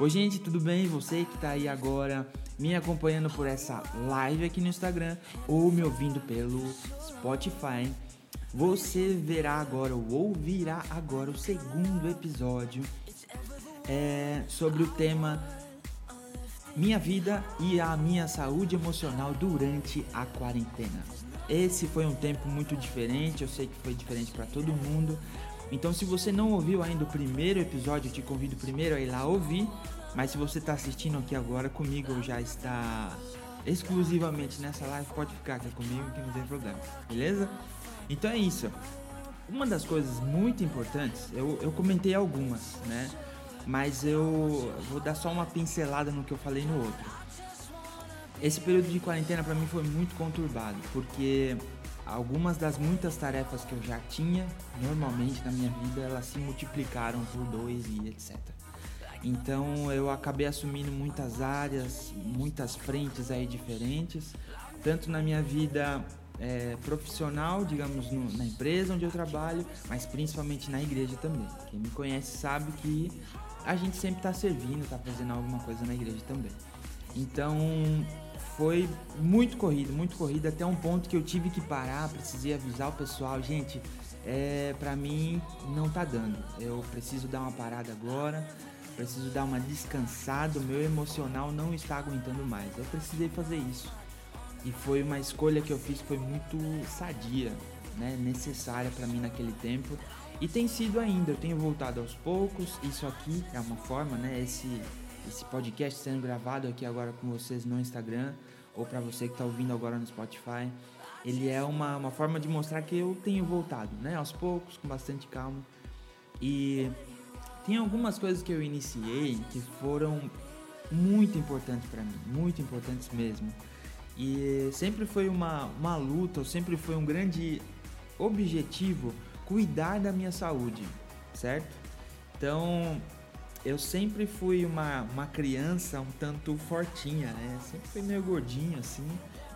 Oi, 0.00 0.10
gente, 0.10 0.38
tudo 0.38 0.60
bem? 0.60 0.86
Você 0.86 1.24
que 1.24 1.34
está 1.34 1.50
aí 1.50 1.66
agora 1.66 2.30
me 2.56 2.74
acompanhando 2.74 3.28
por 3.28 3.48
essa 3.48 3.82
live 4.06 4.44
aqui 4.44 4.60
no 4.60 4.68
Instagram 4.68 5.16
ou 5.48 5.72
me 5.72 5.82
ouvindo 5.82 6.20
pelo 6.20 6.72
Spotify, 7.06 7.92
você 8.54 9.12
verá 9.14 9.54
agora 9.54 9.94
ou 9.94 10.08
ouvirá 10.10 10.84
agora 10.88 11.30
o 11.30 11.36
segundo 11.36 12.08
episódio 12.08 12.82
é, 13.88 14.44
sobre 14.46 14.84
o 14.84 14.88
tema 14.92 15.42
Minha 16.76 16.98
vida 16.98 17.44
e 17.58 17.80
a 17.80 17.96
minha 17.96 18.28
saúde 18.28 18.76
emocional 18.76 19.34
durante 19.34 20.06
a 20.14 20.24
quarentena. 20.24 21.27
Esse 21.48 21.86
foi 21.86 22.04
um 22.04 22.14
tempo 22.14 22.46
muito 22.48 22.76
diferente, 22.76 23.42
eu 23.42 23.48
sei 23.48 23.66
que 23.66 23.74
foi 23.82 23.94
diferente 23.94 24.30
para 24.32 24.44
todo 24.46 24.66
mundo, 24.66 25.18
então, 25.70 25.92
se 25.92 26.04
você 26.04 26.32
não 26.32 26.52
ouviu 26.52 26.82
ainda 26.82 27.04
o 27.04 27.06
primeiro 27.06 27.60
episódio, 27.60 28.08
eu 28.08 28.12
te 28.12 28.22
convido 28.22 28.56
primeiro 28.56 28.94
a 28.94 29.00
ir 29.00 29.06
lá 29.06 29.24
ouvir. 29.24 29.68
Mas 30.14 30.30
se 30.30 30.38
você 30.38 30.58
está 30.58 30.72
assistindo 30.72 31.18
aqui 31.18 31.36
agora 31.36 31.68
comigo 31.68 32.12
ou 32.14 32.22
já 32.22 32.40
está 32.40 33.12
exclusivamente 33.66 34.60
nessa 34.60 34.86
live, 34.86 35.06
pode 35.14 35.34
ficar 35.34 35.56
aqui 35.56 35.68
comigo 35.70 36.10
que 36.12 36.20
não 36.20 36.32
tem 36.32 36.42
problema, 36.44 36.78
beleza? 37.06 37.48
Então 38.08 38.30
é 38.30 38.38
isso. 38.38 38.72
Uma 39.48 39.66
das 39.66 39.84
coisas 39.84 40.18
muito 40.20 40.64
importantes, 40.64 41.28
eu, 41.34 41.58
eu 41.60 41.70
comentei 41.72 42.14
algumas, 42.14 42.76
né? 42.86 43.10
Mas 43.66 44.02
eu 44.02 44.72
vou 44.90 44.98
dar 44.98 45.14
só 45.14 45.30
uma 45.30 45.44
pincelada 45.44 46.10
no 46.10 46.24
que 46.24 46.32
eu 46.32 46.38
falei 46.38 46.64
no 46.64 46.78
outro. 46.78 47.17
Esse 48.40 48.60
período 48.60 48.88
de 48.88 49.00
quarentena 49.00 49.42
para 49.42 49.54
mim 49.54 49.66
foi 49.66 49.82
muito 49.82 50.14
conturbado, 50.14 50.76
porque 50.92 51.56
algumas 52.06 52.56
das 52.56 52.78
muitas 52.78 53.16
tarefas 53.16 53.64
que 53.64 53.72
eu 53.72 53.82
já 53.82 53.98
tinha 54.08 54.46
normalmente 54.80 55.44
na 55.44 55.50
minha 55.50 55.70
vida 55.70 56.02
elas 56.02 56.26
se 56.26 56.38
multiplicaram 56.38 57.24
por 57.26 57.44
dois 57.44 57.84
e 57.86 58.08
etc. 58.08 58.36
Então 59.24 59.92
eu 59.92 60.08
acabei 60.08 60.46
assumindo 60.46 60.92
muitas 60.92 61.40
áreas, 61.40 62.12
muitas 62.14 62.76
frentes 62.76 63.30
aí 63.30 63.46
diferentes, 63.46 64.32
tanto 64.84 65.10
na 65.10 65.20
minha 65.20 65.42
vida 65.42 66.04
é, 66.38 66.76
profissional, 66.84 67.64
digamos, 67.64 68.10
no, 68.12 68.30
na 68.36 68.44
empresa 68.44 68.94
onde 68.94 69.04
eu 69.04 69.10
trabalho, 69.10 69.66
mas 69.88 70.06
principalmente 70.06 70.70
na 70.70 70.80
igreja 70.80 71.16
também. 71.16 71.48
Quem 71.70 71.80
me 71.80 71.90
conhece 71.90 72.38
sabe 72.38 72.70
que 72.80 73.10
a 73.64 73.74
gente 73.74 73.96
sempre 73.96 74.18
está 74.18 74.32
servindo, 74.32 74.84
está 74.84 74.98
fazendo 74.98 75.32
alguma 75.32 75.58
coisa 75.58 75.84
na 75.84 75.94
igreja 75.94 76.20
também. 76.28 76.52
Então 77.16 77.58
foi 78.56 78.88
muito 79.18 79.56
corrido, 79.56 79.92
muito 79.92 80.16
corrido, 80.16 80.46
até 80.46 80.64
um 80.64 80.74
ponto 80.74 81.08
que 81.08 81.16
eu 81.16 81.22
tive 81.22 81.50
que 81.50 81.60
parar, 81.60 82.08
precisei 82.08 82.54
avisar 82.54 82.88
o 82.88 82.92
pessoal, 82.92 83.42
gente, 83.42 83.80
é, 84.24 84.74
para 84.78 84.94
mim 84.96 85.40
não 85.74 85.88
tá 85.88 86.04
dando. 86.04 86.38
Eu 86.60 86.84
preciso 86.90 87.28
dar 87.28 87.40
uma 87.40 87.52
parada 87.52 87.92
agora, 87.92 88.46
preciso 88.96 89.30
dar 89.30 89.44
uma 89.44 89.60
descansada, 89.60 90.58
o 90.58 90.62
meu 90.62 90.82
emocional 90.82 91.52
não 91.52 91.72
está 91.72 91.98
aguentando 91.98 92.44
mais. 92.44 92.76
Eu 92.76 92.84
precisei 92.86 93.28
fazer 93.28 93.56
isso. 93.56 93.92
E 94.64 94.72
foi 94.72 95.02
uma 95.02 95.18
escolha 95.18 95.62
que 95.62 95.72
eu 95.72 95.78
fiz 95.78 96.00
foi 96.00 96.18
muito 96.18 96.58
sadia, 96.86 97.52
né, 97.96 98.16
necessária 98.20 98.90
para 98.90 99.06
mim 99.06 99.20
naquele 99.20 99.52
tempo. 99.52 99.96
E 100.40 100.46
tem 100.46 100.68
sido 100.68 101.00
ainda, 101.00 101.32
eu 101.32 101.36
tenho 101.36 101.56
voltado 101.56 102.00
aos 102.00 102.14
poucos. 102.14 102.78
Isso 102.82 103.06
aqui 103.06 103.44
é 103.52 103.60
uma 103.60 103.76
forma, 103.76 104.16
né, 104.16 104.40
esse 104.40 104.80
esse 105.28 105.44
podcast 105.44 106.00
sendo 106.00 106.22
gravado 106.22 106.66
aqui 106.66 106.86
agora 106.86 107.12
com 107.20 107.28
vocês 107.30 107.64
no 107.64 107.78
Instagram 107.78 108.32
ou 108.74 108.86
para 108.86 109.00
você 109.00 109.26
que 109.26 109.34
está 109.34 109.44
ouvindo 109.44 109.72
agora 109.72 109.98
no 109.98 110.06
Spotify, 110.06 110.70
ele 111.24 111.48
é 111.48 111.62
uma, 111.62 111.96
uma 111.96 112.10
forma 112.10 112.38
de 112.38 112.48
mostrar 112.48 112.80
que 112.82 112.96
eu 112.96 113.16
tenho 113.24 113.44
voltado, 113.44 113.90
né? 114.00 114.14
Aos 114.14 114.32
poucos, 114.32 114.76
com 114.76 114.86
bastante 114.86 115.26
calma. 115.26 115.60
E 116.40 116.90
tem 117.66 117.76
algumas 117.76 118.18
coisas 118.18 118.42
que 118.42 118.52
eu 118.52 118.62
iniciei 118.62 119.38
que 119.50 119.60
foram 119.80 120.30
muito 120.90 121.36
importantes 121.36 121.88
para 121.90 122.02
mim, 122.02 122.14
muito 122.26 122.62
importantes 122.62 123.10
mesmo. 123.12 123.52
E 124.16 124.70
sempre 124.72 125.06
foi 125.06 125.28
uma, 125.28 125.66
uma 125.78 125.96
luta, 125.96 126.44
sempre 126.44 126.76
foi 126.76 126.96
um 126.96 127.04
grande 127.04 127.60
objetivo 128.18 129.12
cuidar 129.44 129.98
da 129.98 130.12
minha 130.12 130.32
saúde, 130.32 130.82
certo? 131.34 131.74
Então, 132.36 133.00
eu 133.64 133.78
sempre 133.78 134.26
fui 134.26 134.64
uma, 134.64 135.02
uma 135.02 135.26
criança 135.26 136.00
um 136.00 136.10
tanto 136.18 136.56
fortinha, 136.56 137.32
né? 137.32 137.58
Sempre 137.62 137.88
fui 137.88 138.02
meio 138.02 138.22
gordinho 138.22 138.78
assim. 138.78 139.06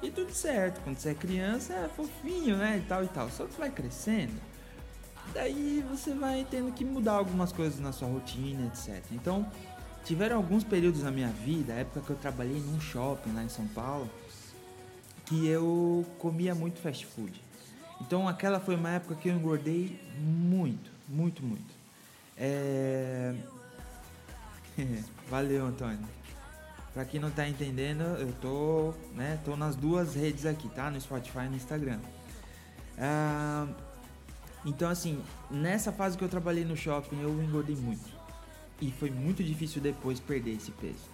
E 0.03 0.11
tudo 0.11 0.33
certo, 0.33 0.81
quando 0.83 0.99
você 0.99 1.11
é 1.11 1.15
criança 1.15 1.73
é 1.73 1.89
fofinho, 1.89 2.57
né? 2.57 2.79
E 2.79 2.89
tal 2.89 3.05
e 3.05 3.09
tal. 3.09 3.31
Só 3.31 3.47
que 3.47 3.57
vai 3.57 3.71
crescendo, 3.71 4.35
daí 5.33 5.85
você 5.89 6.13
vai 6.13 6.47
tendo 6.51 6.73
que 6.73 6.85
mudar 6.85 7.13
algumas 7.13 7.53
coisas 7.53 7.79
na 7.79 7.93
sua 7.93 8.09
rotina, 8.09 8.67
etc. 8.67 9.01
Então, 9.13 9.47
tiveram 10.05 10.37
alguns 10.37 10.65
períodos 10.65 11.03
na 11.05 11.11
minha 11.11 11.29
vida, 11.29 11.73
a 11.73 11.77
época 11.77 12.01
que 12.01 12.11
eu 12.11 12.17
trabalhei 12.17 12.61
num 12.61 12.81
shopping 12.81 13.33
lá 13.33 13.45
em 13.45 13.49
São 13.49 13.67
Paulo, 13.69 14.11
que 15.27 15.47
eu 15.47 16.05
comia 16.19 16.55
muito 16.55 16.81
fast 16.81 17.07
food. 17.07 17.41
Então, 18.01 18.27
aquela 18.27 18.59
foi 18.59 18.75
uma 18.75 18.91
época 18.91 19.15
que 19.15 19.29
eu 19.29 19.35
engordei 19.35 20.01
muito, 20.19 20.91
muito, 21.09 21.41
muito. 21.45 21.73
É 22.37 23.33
Valeu, 25.31 25.67
Antônio. 25.67 25.99
Pra 26.93 27.05
quem 27.05 27.19
não 27.19 27.31
tá 27.31 27.49
entendendo, 27.49 28.03
eu 28.03 28.33
tô, 28.35 28.95
né, 29.15 29.41
tô 29.45 29.57
nas 29.57 29.75
duas 29.75 30.15
redes 30.15 30.45
aqui, 30.45 30.69
tá? 30.69 30.91
No 30.91 31.01
Spotify 31.01 31.47
e 31.47 31.49
no 31.49 31.57
Instagram. 31.57 31.99
Ah, 32.99 33.67
então, 34.65 34.91
assim, 34.91 35.23
nessa 35.51 35.91
fase 35.91 36.19
que 36.19 36.25
eu 36.25 36.29
trabalhei 36.29 36.65
no 36.65 36.77
shopping, 36.77 37.21
eu 37.21 37.43
engordei 37.43 37.77
muito. 37.77 38.11
E 38.81 38.91
foi 38.91 39.11
muito 39.11 39.43
difícil 39.43 39.81
depois 39.81 40.21
perder 40.21 40.57
esse 40.57 40.71
peso. 40.73 41.11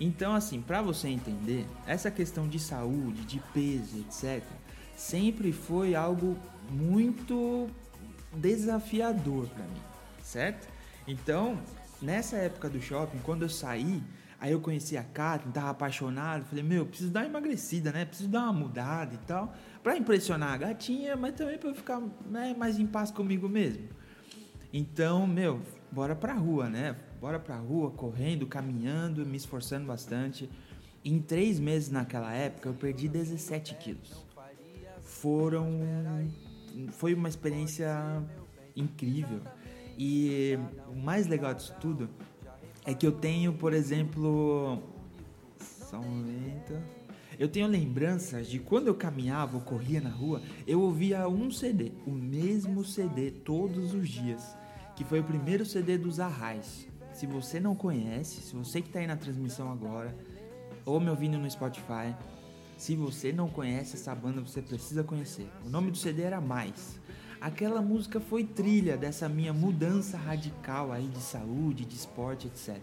Então, 0.00 0.34
assim, 0.34 0.60
para 0.60 0.82
você 0.82 1.08
entender, 1.08 1.66
essa 1.86 2.10
questão 2.10 2.48
de 2.48 2.58
saúde, 2.58 3.22
de 3.22 3.38
peso, 3.54 3.98
etc., 3.98 4.42
sempre 4.96 5.52
foi 5.52 5.94
algo 5.94 6.36
muito 6.70 7.70
desafiador 8.32 9.46
para 9.48 9.64
mim, 9.64 9.80
certo? 10.22 10.68
Então, 11.06 11.58
Nessa 12.02 12.36
época 12.36 12.68
do 12.68 12.82
shopping, 12.82 13.18
quando 13.18 13.42
eu 13.42 13.48
saí, 13.48 14.02
aí 14.40 14.50
eu 14.50 14.60
conheci 14.60 14.96
a 14.96 15.04
Kathleen, 15.04 15.52
tava 15.52 15.70
apaixonado, 15.70 16.44
falei, 16.44 16.64
meu, 16.64 16.84
preciso 16.84 17.12
dar 17.12 17.20
uma 17.20 17.26
emagrecida, 17.26 17.92
né? 17.92 18.04
Preciso 18.04 18.28
dar 18.28 18.42
uma 18.42 18.52
mudada 18.52 19.14
e 19.14 19.18
tal, 19.18 19.54
para 19.84 19.96
impressionar 19.96 20.52
a 20.52 20.56
gatinha, 20.56 21.14
mas 21.14 21.34
também 21.34 21.58
para 21.58 21.72
ficar 21.72 22.02
né, 22.28 22.56
mais 22.58 22.76
em 22.76 22.86
paz 22.88 23.12
comigo 23.12 23.48
mesmo. 23.48 23.88
Então, 24.72 25.28
meu, 25.28 25.60
bora 25.92 26.16
pra 26.16 26.34
rua, 26.34 26.68
né? 26.68 26.96
Bora 27.20 27.38
pra 27.38 27.56
rua, 27.56 27.92
correndo, 27.92 28.48
caminhando, 28.48 29.24
me 29.24 29.36
esforçando 29.36 29.86
bastante. 29.86 30.50
Em 31.04 31.20
três 31.20 31.60
meses 31.60 31.88
naquela 31.88 32.32
época, 32.32 32.68
eu 32.68 32.74
perdi 32.74 33.06
17 33.06 33.76
quilos. 33.76 34.26
Foram. 35.02 35.80
Foi 36.92 37.14
uma 37.14 37.28
experiência 37.28 37.88
incrível. 38.74 39.40
E 39.98 40.58
o 40.88 40.96
mais 40.96 41.26
legal 41.26 41.54
disso 41.54 41.74
tudo 41.80 42.08
é 42.84 42.94
que 42.94 43.06
eu 43.06 43.12
tenho, 43.12 43.52
por 43.52 43.72
exemplo. 43.72 44.82
Só 45.58 45.98
um 45.98 46.02
momento. 46.02 46.74
Eu 47.38 47.48
tenho 47.48 47.66
lembranças 47.66 48.46
de 48.46 48.58
quando 48.58 48.86
eu 48.86 48.94
caminhava 48.94 49.56
ou 49.56 49.62
corria 49.62 50.00
na 50.00 50.10
rua, 50.10 50.42
eu 50.66 50.80
ouvia 50.80 51.26
um 51.28 51.50
CD, 51.50 51.92
o 52.06 52.10
mesmo 52.10 52.84
CD 52.84 53.30
todos 53.30 53.94
os 53.94 54.08
dias, 54.08 54.56
que 54.94 55.02
foi 55.02 55.20
o 55.20 55.24
primeiro 55.24 55.64
CD 55.64 55.96
dos 55.96 56.20
Arrais. 56.20 56.86
Se 57.12 57.26
você 57.26 57.58
não 57.58 57.74
conhece, 57.74 58.40
se 58.42 58.54
você 58.54 58.80
que 58.80 58.88
está 58.88 59.00
aí 59.00 59.06
na 59.06 59.16
transmissão 59.16 59.72
agora, 59.72 60.16
ou 60.84 61.00
me 61.00 61.08
ouvindo 61.08 61.38
no 61.38 61.50
Spotify, 61.50 62.14
se 62.76 62.94
você 62.94 63.32
não 63.32 63.48
conhece 63.48 63.96
essa 63.96 64.14
banda, 64.14 64.40
você 64.40 64.60
precisa 64.60 65.02
conhecer. 65.02 65.48
O 65.64 65.68
nome 65.68 65.90
do 65.90 65.96
CD 65.96 66.22
era 66.22 66.40
Mais. 66.40 67.00
Aquela 67.42 67.82
música 67.82 68.20
foi 68.20 68.44
trilha 68.44 68.96
dessa 68.96 69.28
minha 69.28 69.52
mudança 69.52 70.16
radical 70.16 70.92
aí 70.92 71.08
de 71.08 71.18
saúde, 71.18 71.84
de 71.84 71.96
esporte, 71.96 72.46
etc. 72.46 72.80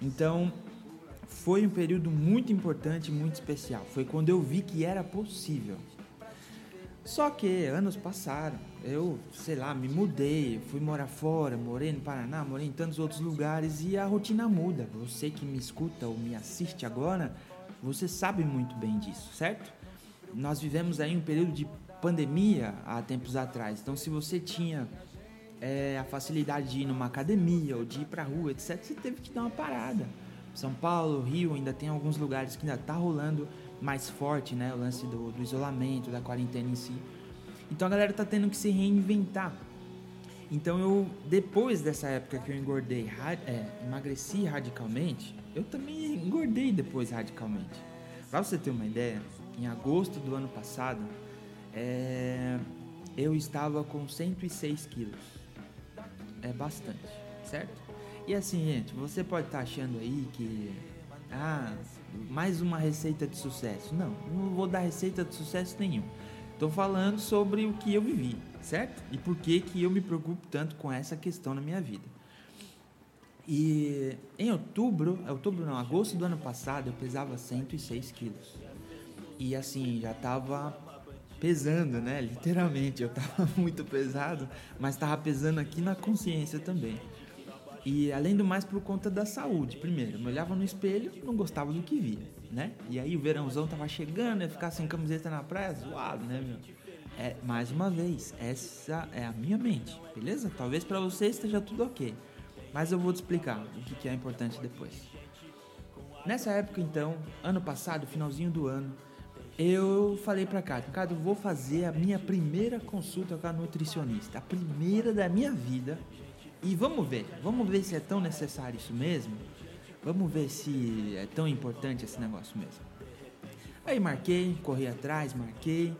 Então, 0.00 0.50
foi 1.28 1.66
um 1.66 1.68
período 1.68 2.10
muito 2.10 2.50
importante, 2.50 3.12
muito 3.12 3.34
especial. 3.34 3.84
Foi 3.92 4.02
quando 4.02 4.30
eu 4.30 4.40
vi 4.40 4.62
que 4.62 4.82
era 4.82 5.04
possível. 5.04 5.76
Só 7.04 7.28
que 7.28 7.66
anos 7.66 7.96
passaram, 7.96 8.58
eu, 8.82 9.18
sei 9.34 9.56
lá, 9.56 9.74
me 9.74 9.90
mudei, 9.90 10.58
fui 10.70 10.80
morar 10.80 11.06
fora, 11.06 11.54
morei 11.54 11.92
no 11.92 12.00
Paraná, 12.00 12.42
morei 12.46 12.68
em 12.68 12.72
tantos 12.72 12.98
outros 12.98 13.20
lugares 13.20 13.82
e 13.84 13.98
a 13.98 14.06
rotina 14.06 14.48
muda. 14.48 14.88
Você 14.94 15.28
que 15.28 15.44
me 15.44 15.58
escuta 15.58 16.06
ou 16.06 16.16
me 16.16 16.34
assiste 16.34 16.86
agora, 16.86 17.36
você 17.82 18.08
sabe 18.08 18.42
muito 18.42 18.74
bem 18.76 18.98
disso, 18.98 19.34
certo? 19.34 19.70
Nós 20.32 20.62
vivemos 20.62 20.98
aí 20.98 21.14
um 21.14 21.20
período 21.20 21.52
de 21.52 21.66
pandemia 22.06 22.72
há 22.86 23.02
tempos 23.02 23.34
atrás. 23.34 23.80
Então, 23.82 23.96
se 23.96 24.08
você 24.08 24.38
tinha 24.38 24.86
é, 25.60 25.98
a 25.98 26.04
facilidade 26.04 26.70
de 26.70 26.82
ir 26.82 26.86
numa 26.86 27.06
academia 27.06 27.76
ou 27.76 27.84
de 27.84 28.02
ir 28.02 28.04
pra 28.04 28.22
rua, 28.22 28.52
etc., 28.52 28.80
você 28.80 28.94
teve 28.94 29.20
que 29.20 29.32
dar 29.32 29.40
uma 29.40 29.50
parada. 29.50 30.06
São 30.54 30.72
Paulo, 30.72 31.20
Rio, 31.20 31.54
ainda 31.54 31.72
tem 31.72 31.88
alguns 31.88 32.16
lugares 32.16 32.54
que 32.54 32.64
ainda 32.64 32.80
tá 32.80 32.92
rolando 32.92 33.48
mais 33.82 34.08
forte, 34.08 34.54
né? 34.54 34.72
O 34.72 34.78
lance 34.78 35.04
do, 35.04 35.32
do 35.32 35.42
isolamento, 35.42 36.08
da 36.08 36.20
quarentena 36.20 36.70
em 36.70 36.76
si. 36.76 36.94
Então 37.72 37.86
a 37.86 37.90
galera 37.90 38.12
tá 38.12 38.24
tendo 38.24 38.48
que 38.48 38.56
se 38.56 38.70
reinventar. 38.70 39.52
Então 40.48 40.78
eu, 40.78 41.08
depois 41.28 41.80
dessa 41.80 42.06
época 42.06 42.38
que 42.38 42.52
eu 42.52 42.56
engordei, 42.56 43.10
é, 43.48 43.66
emagreci 43.84 44.44
radicalmente, 44.44 45.34
eu 45.56 45.64
também 45.64 46.14
engordei 46.14 46.70
depois 46.70 47.10
radicalmente. 47.10 47.82
Pra 48.30 48.44
você 48.44 48.56
ter 48.56 48.70
uma 48.70 48.86
ideia, 48.86 49.20
em 49.58 49.66
agosto 49.66 50.20
do 50.20 50.36
ano 50.36 50.46
passado, 50.46 51.00
é, 51.76 52.58
eu 53.16 53.34
estava 53.34 53.84
com 53.84 54.08
106 54.08 54.86
quilos. 54.86 55.20
É 56.40 56.50
bastante, 56.52 56.98
certo? 57.44 57.82
E 58.26 58.34
assim, 58.34 58.64
gente, 58.64 58.94
você 58.94 59.22
pode 59.22 59.46
estar 59.46 59.58
tá 59.58 59.64
achando 59.64 59.98
aí 59.98 60.26
que. 60.32 60.74
Ah, 61.30 61.76
mais 62.30 62.62
uma 62.62 62.78
receita 62.78 63.26
de 63.26 63.36
sucesso. 63.36 63.94
Não, 63.94 64.10
não 64.32 64.54
vou 64.54 64.66
dar 64.66 64.78
receita 64.78 65.22
de 65.22 65.34
sucesso 65.34 65.76
nenhum. 65.78 66.02
Estou 66.52 66.70
falando 66.70 67.18
sobre 67.18 67.66
o 67.66 67.74
que 67.74 67.92
eu 67.92 68.00
vivi, 68.00 68.36
certo? 68.62 69.02
E 69.12 69.18
por 69.18 69.36
que, 69.36 69.60
que 69.60 69.82
eu 69.82 69.90
me 69.90 70.00
preocupo 70.00 70.46
tanto 70.50 70.76
com 70.76 70.90
essa 70.90 71.14
questão 71.14 71.52
na 71.52 71.60
minha 71.60 71.80
vida. 71.80 72.04
E 73.46 74.16
em 74.38 74.50
outubro, 74.50 75.18
outubro 75.28 75.66
não, 75.66 75.76
agosto 75.76 76.16
do 76.16 76.24
ano 76.24 76.38
passado, 76.38 76.88
eu 76.88 76.92
pesava 76.94 77.36
106 77.36 78.10
quilos. 78.12 78.56
E 79.38 79.54
assim, 79.54 80.00
já 80.00 80.12
estava 80.12 80.85
pesando, 81.40 82.00
né? 82.00 82.20
Literalmente, 82.20 83.02
eu 83.02 83.08
estava 83.08 83.48
muito 83.56 83.84
pesado, 83.84 84.48
mas 84.78 84.94
estava 84.94 85.16
pesando 85.16 85.58
aqui 85.58 85.80
na 85.80 85.94
consciência 85.94 86.58
também. 86.58 87.00
E 87.84 88.12
além 88.12 88.36
do 88.36 88.44
mais 88.44 88.64
por 88.64 88.80
conta 88.80 89.08
da 89.08 89.24
saúde. 89.24 89.76
Primeiro, 89.76 90.16
eu 90.16 90.18
me 90.18 90.26
olhava 90.26 90.56
no 90.56 90.64
espelho, 90.64 91.12
não 91.24 91.36
gostava 91.36 91.72
do 91.72 91.82
que 91.82 92.00
via, 92.00 92.26
né? 92.50 92.72
E 92.90 92.98
aí 92.98 93.16
o 93.16 93.20
verãozão 93.20 93.66
tava 93.66 93.86
chegando, 93.86 94.42
ia 94.42 94.48
ficar 94.48 94.70
sem 94.70 94.88
camiseta 94.88 95.30
na 95.30 95.42
praia, 95.42 95.72
zoado, 95.74 96.24
né, 96.24 96.40
meu? 96.40 96.56
É, 97.18 97.36
mais 97.44 97.70
uma 97.70 97.88
vez, 97.88 98.34
essa 98.38 99.08
é 99.12 99.24
a 99.24 99.32
minha 99.32 99.56
mente, 99.56 99.98
beleza? 100.14 100.50
Talvez 100.54 100.84
para 100.84 101.00
você 101.00 101.28
esteja 101.28 101.60
tudo 101.60 101.84
ok, 101.84 102.14
mas 102.74 102.92
eu 102.92 102.98
vou 102.98 103.12
te 103.12 103.16
explicar 103.16 103.64
o 103.64 103.94
que 103.94 104.08
é 104.08 104.12
importante 104.12 104.60
depois. 104.60 105.08
Nessa 106.26 106.50
época, 106.50 106.80
então, 106.80 107.16
ano 107.42 107.60
passado, 107.60 108.06
finalzinho 108.06 108.50
do 108.50 108.66
ano, 108.66 108.92
eu 109.58 110.18
falei 110.24 110.44
para 110.44 110.60
Cátia, 110.60 110.92
Cátia, 110.92 111.14
eu 111.14 111.20
vou 111.20 111.34
fazer 111.34 111.84
a 111.86 111.92
minha 111.92 112.18
primeira 112.18 112.78
consulta 112.78 113.36
com 113.36 113.46
a 113.46 113.52
nutricionista, 113.52 114.38
a 114.38 114.40
primeira 114.40 115.12
da 115.12 115.28
minha 115.28 115.52
vida, 115.52 115.98
e 116.62 116.74
vamos 116.74 117.06
ver, 117.08 117.26
vamos 117.42 117.68
ver 117.68 117.82
se 117.82 117.94
é 117.94 118.00
tão 118.00 118.20
necessário 118.20 118.76
isso 118.76 118.92
mesmo. 118.92 119.36
Vamos 120.02 120.32
ver 120.32 120.48
se 120.48 121.16
é 121.16 121.26
tão 121.26 121.48
importante 121.48 122.04
esse 122.04 122.20
negócio 122.20 122.56
mesmo. 122.56 122.80
Aí 123.84 123.98
marquei, 123.98 124.56
corri 124.62 124.86
atrás, 124.86 125.34
marquei. 125.34 125.92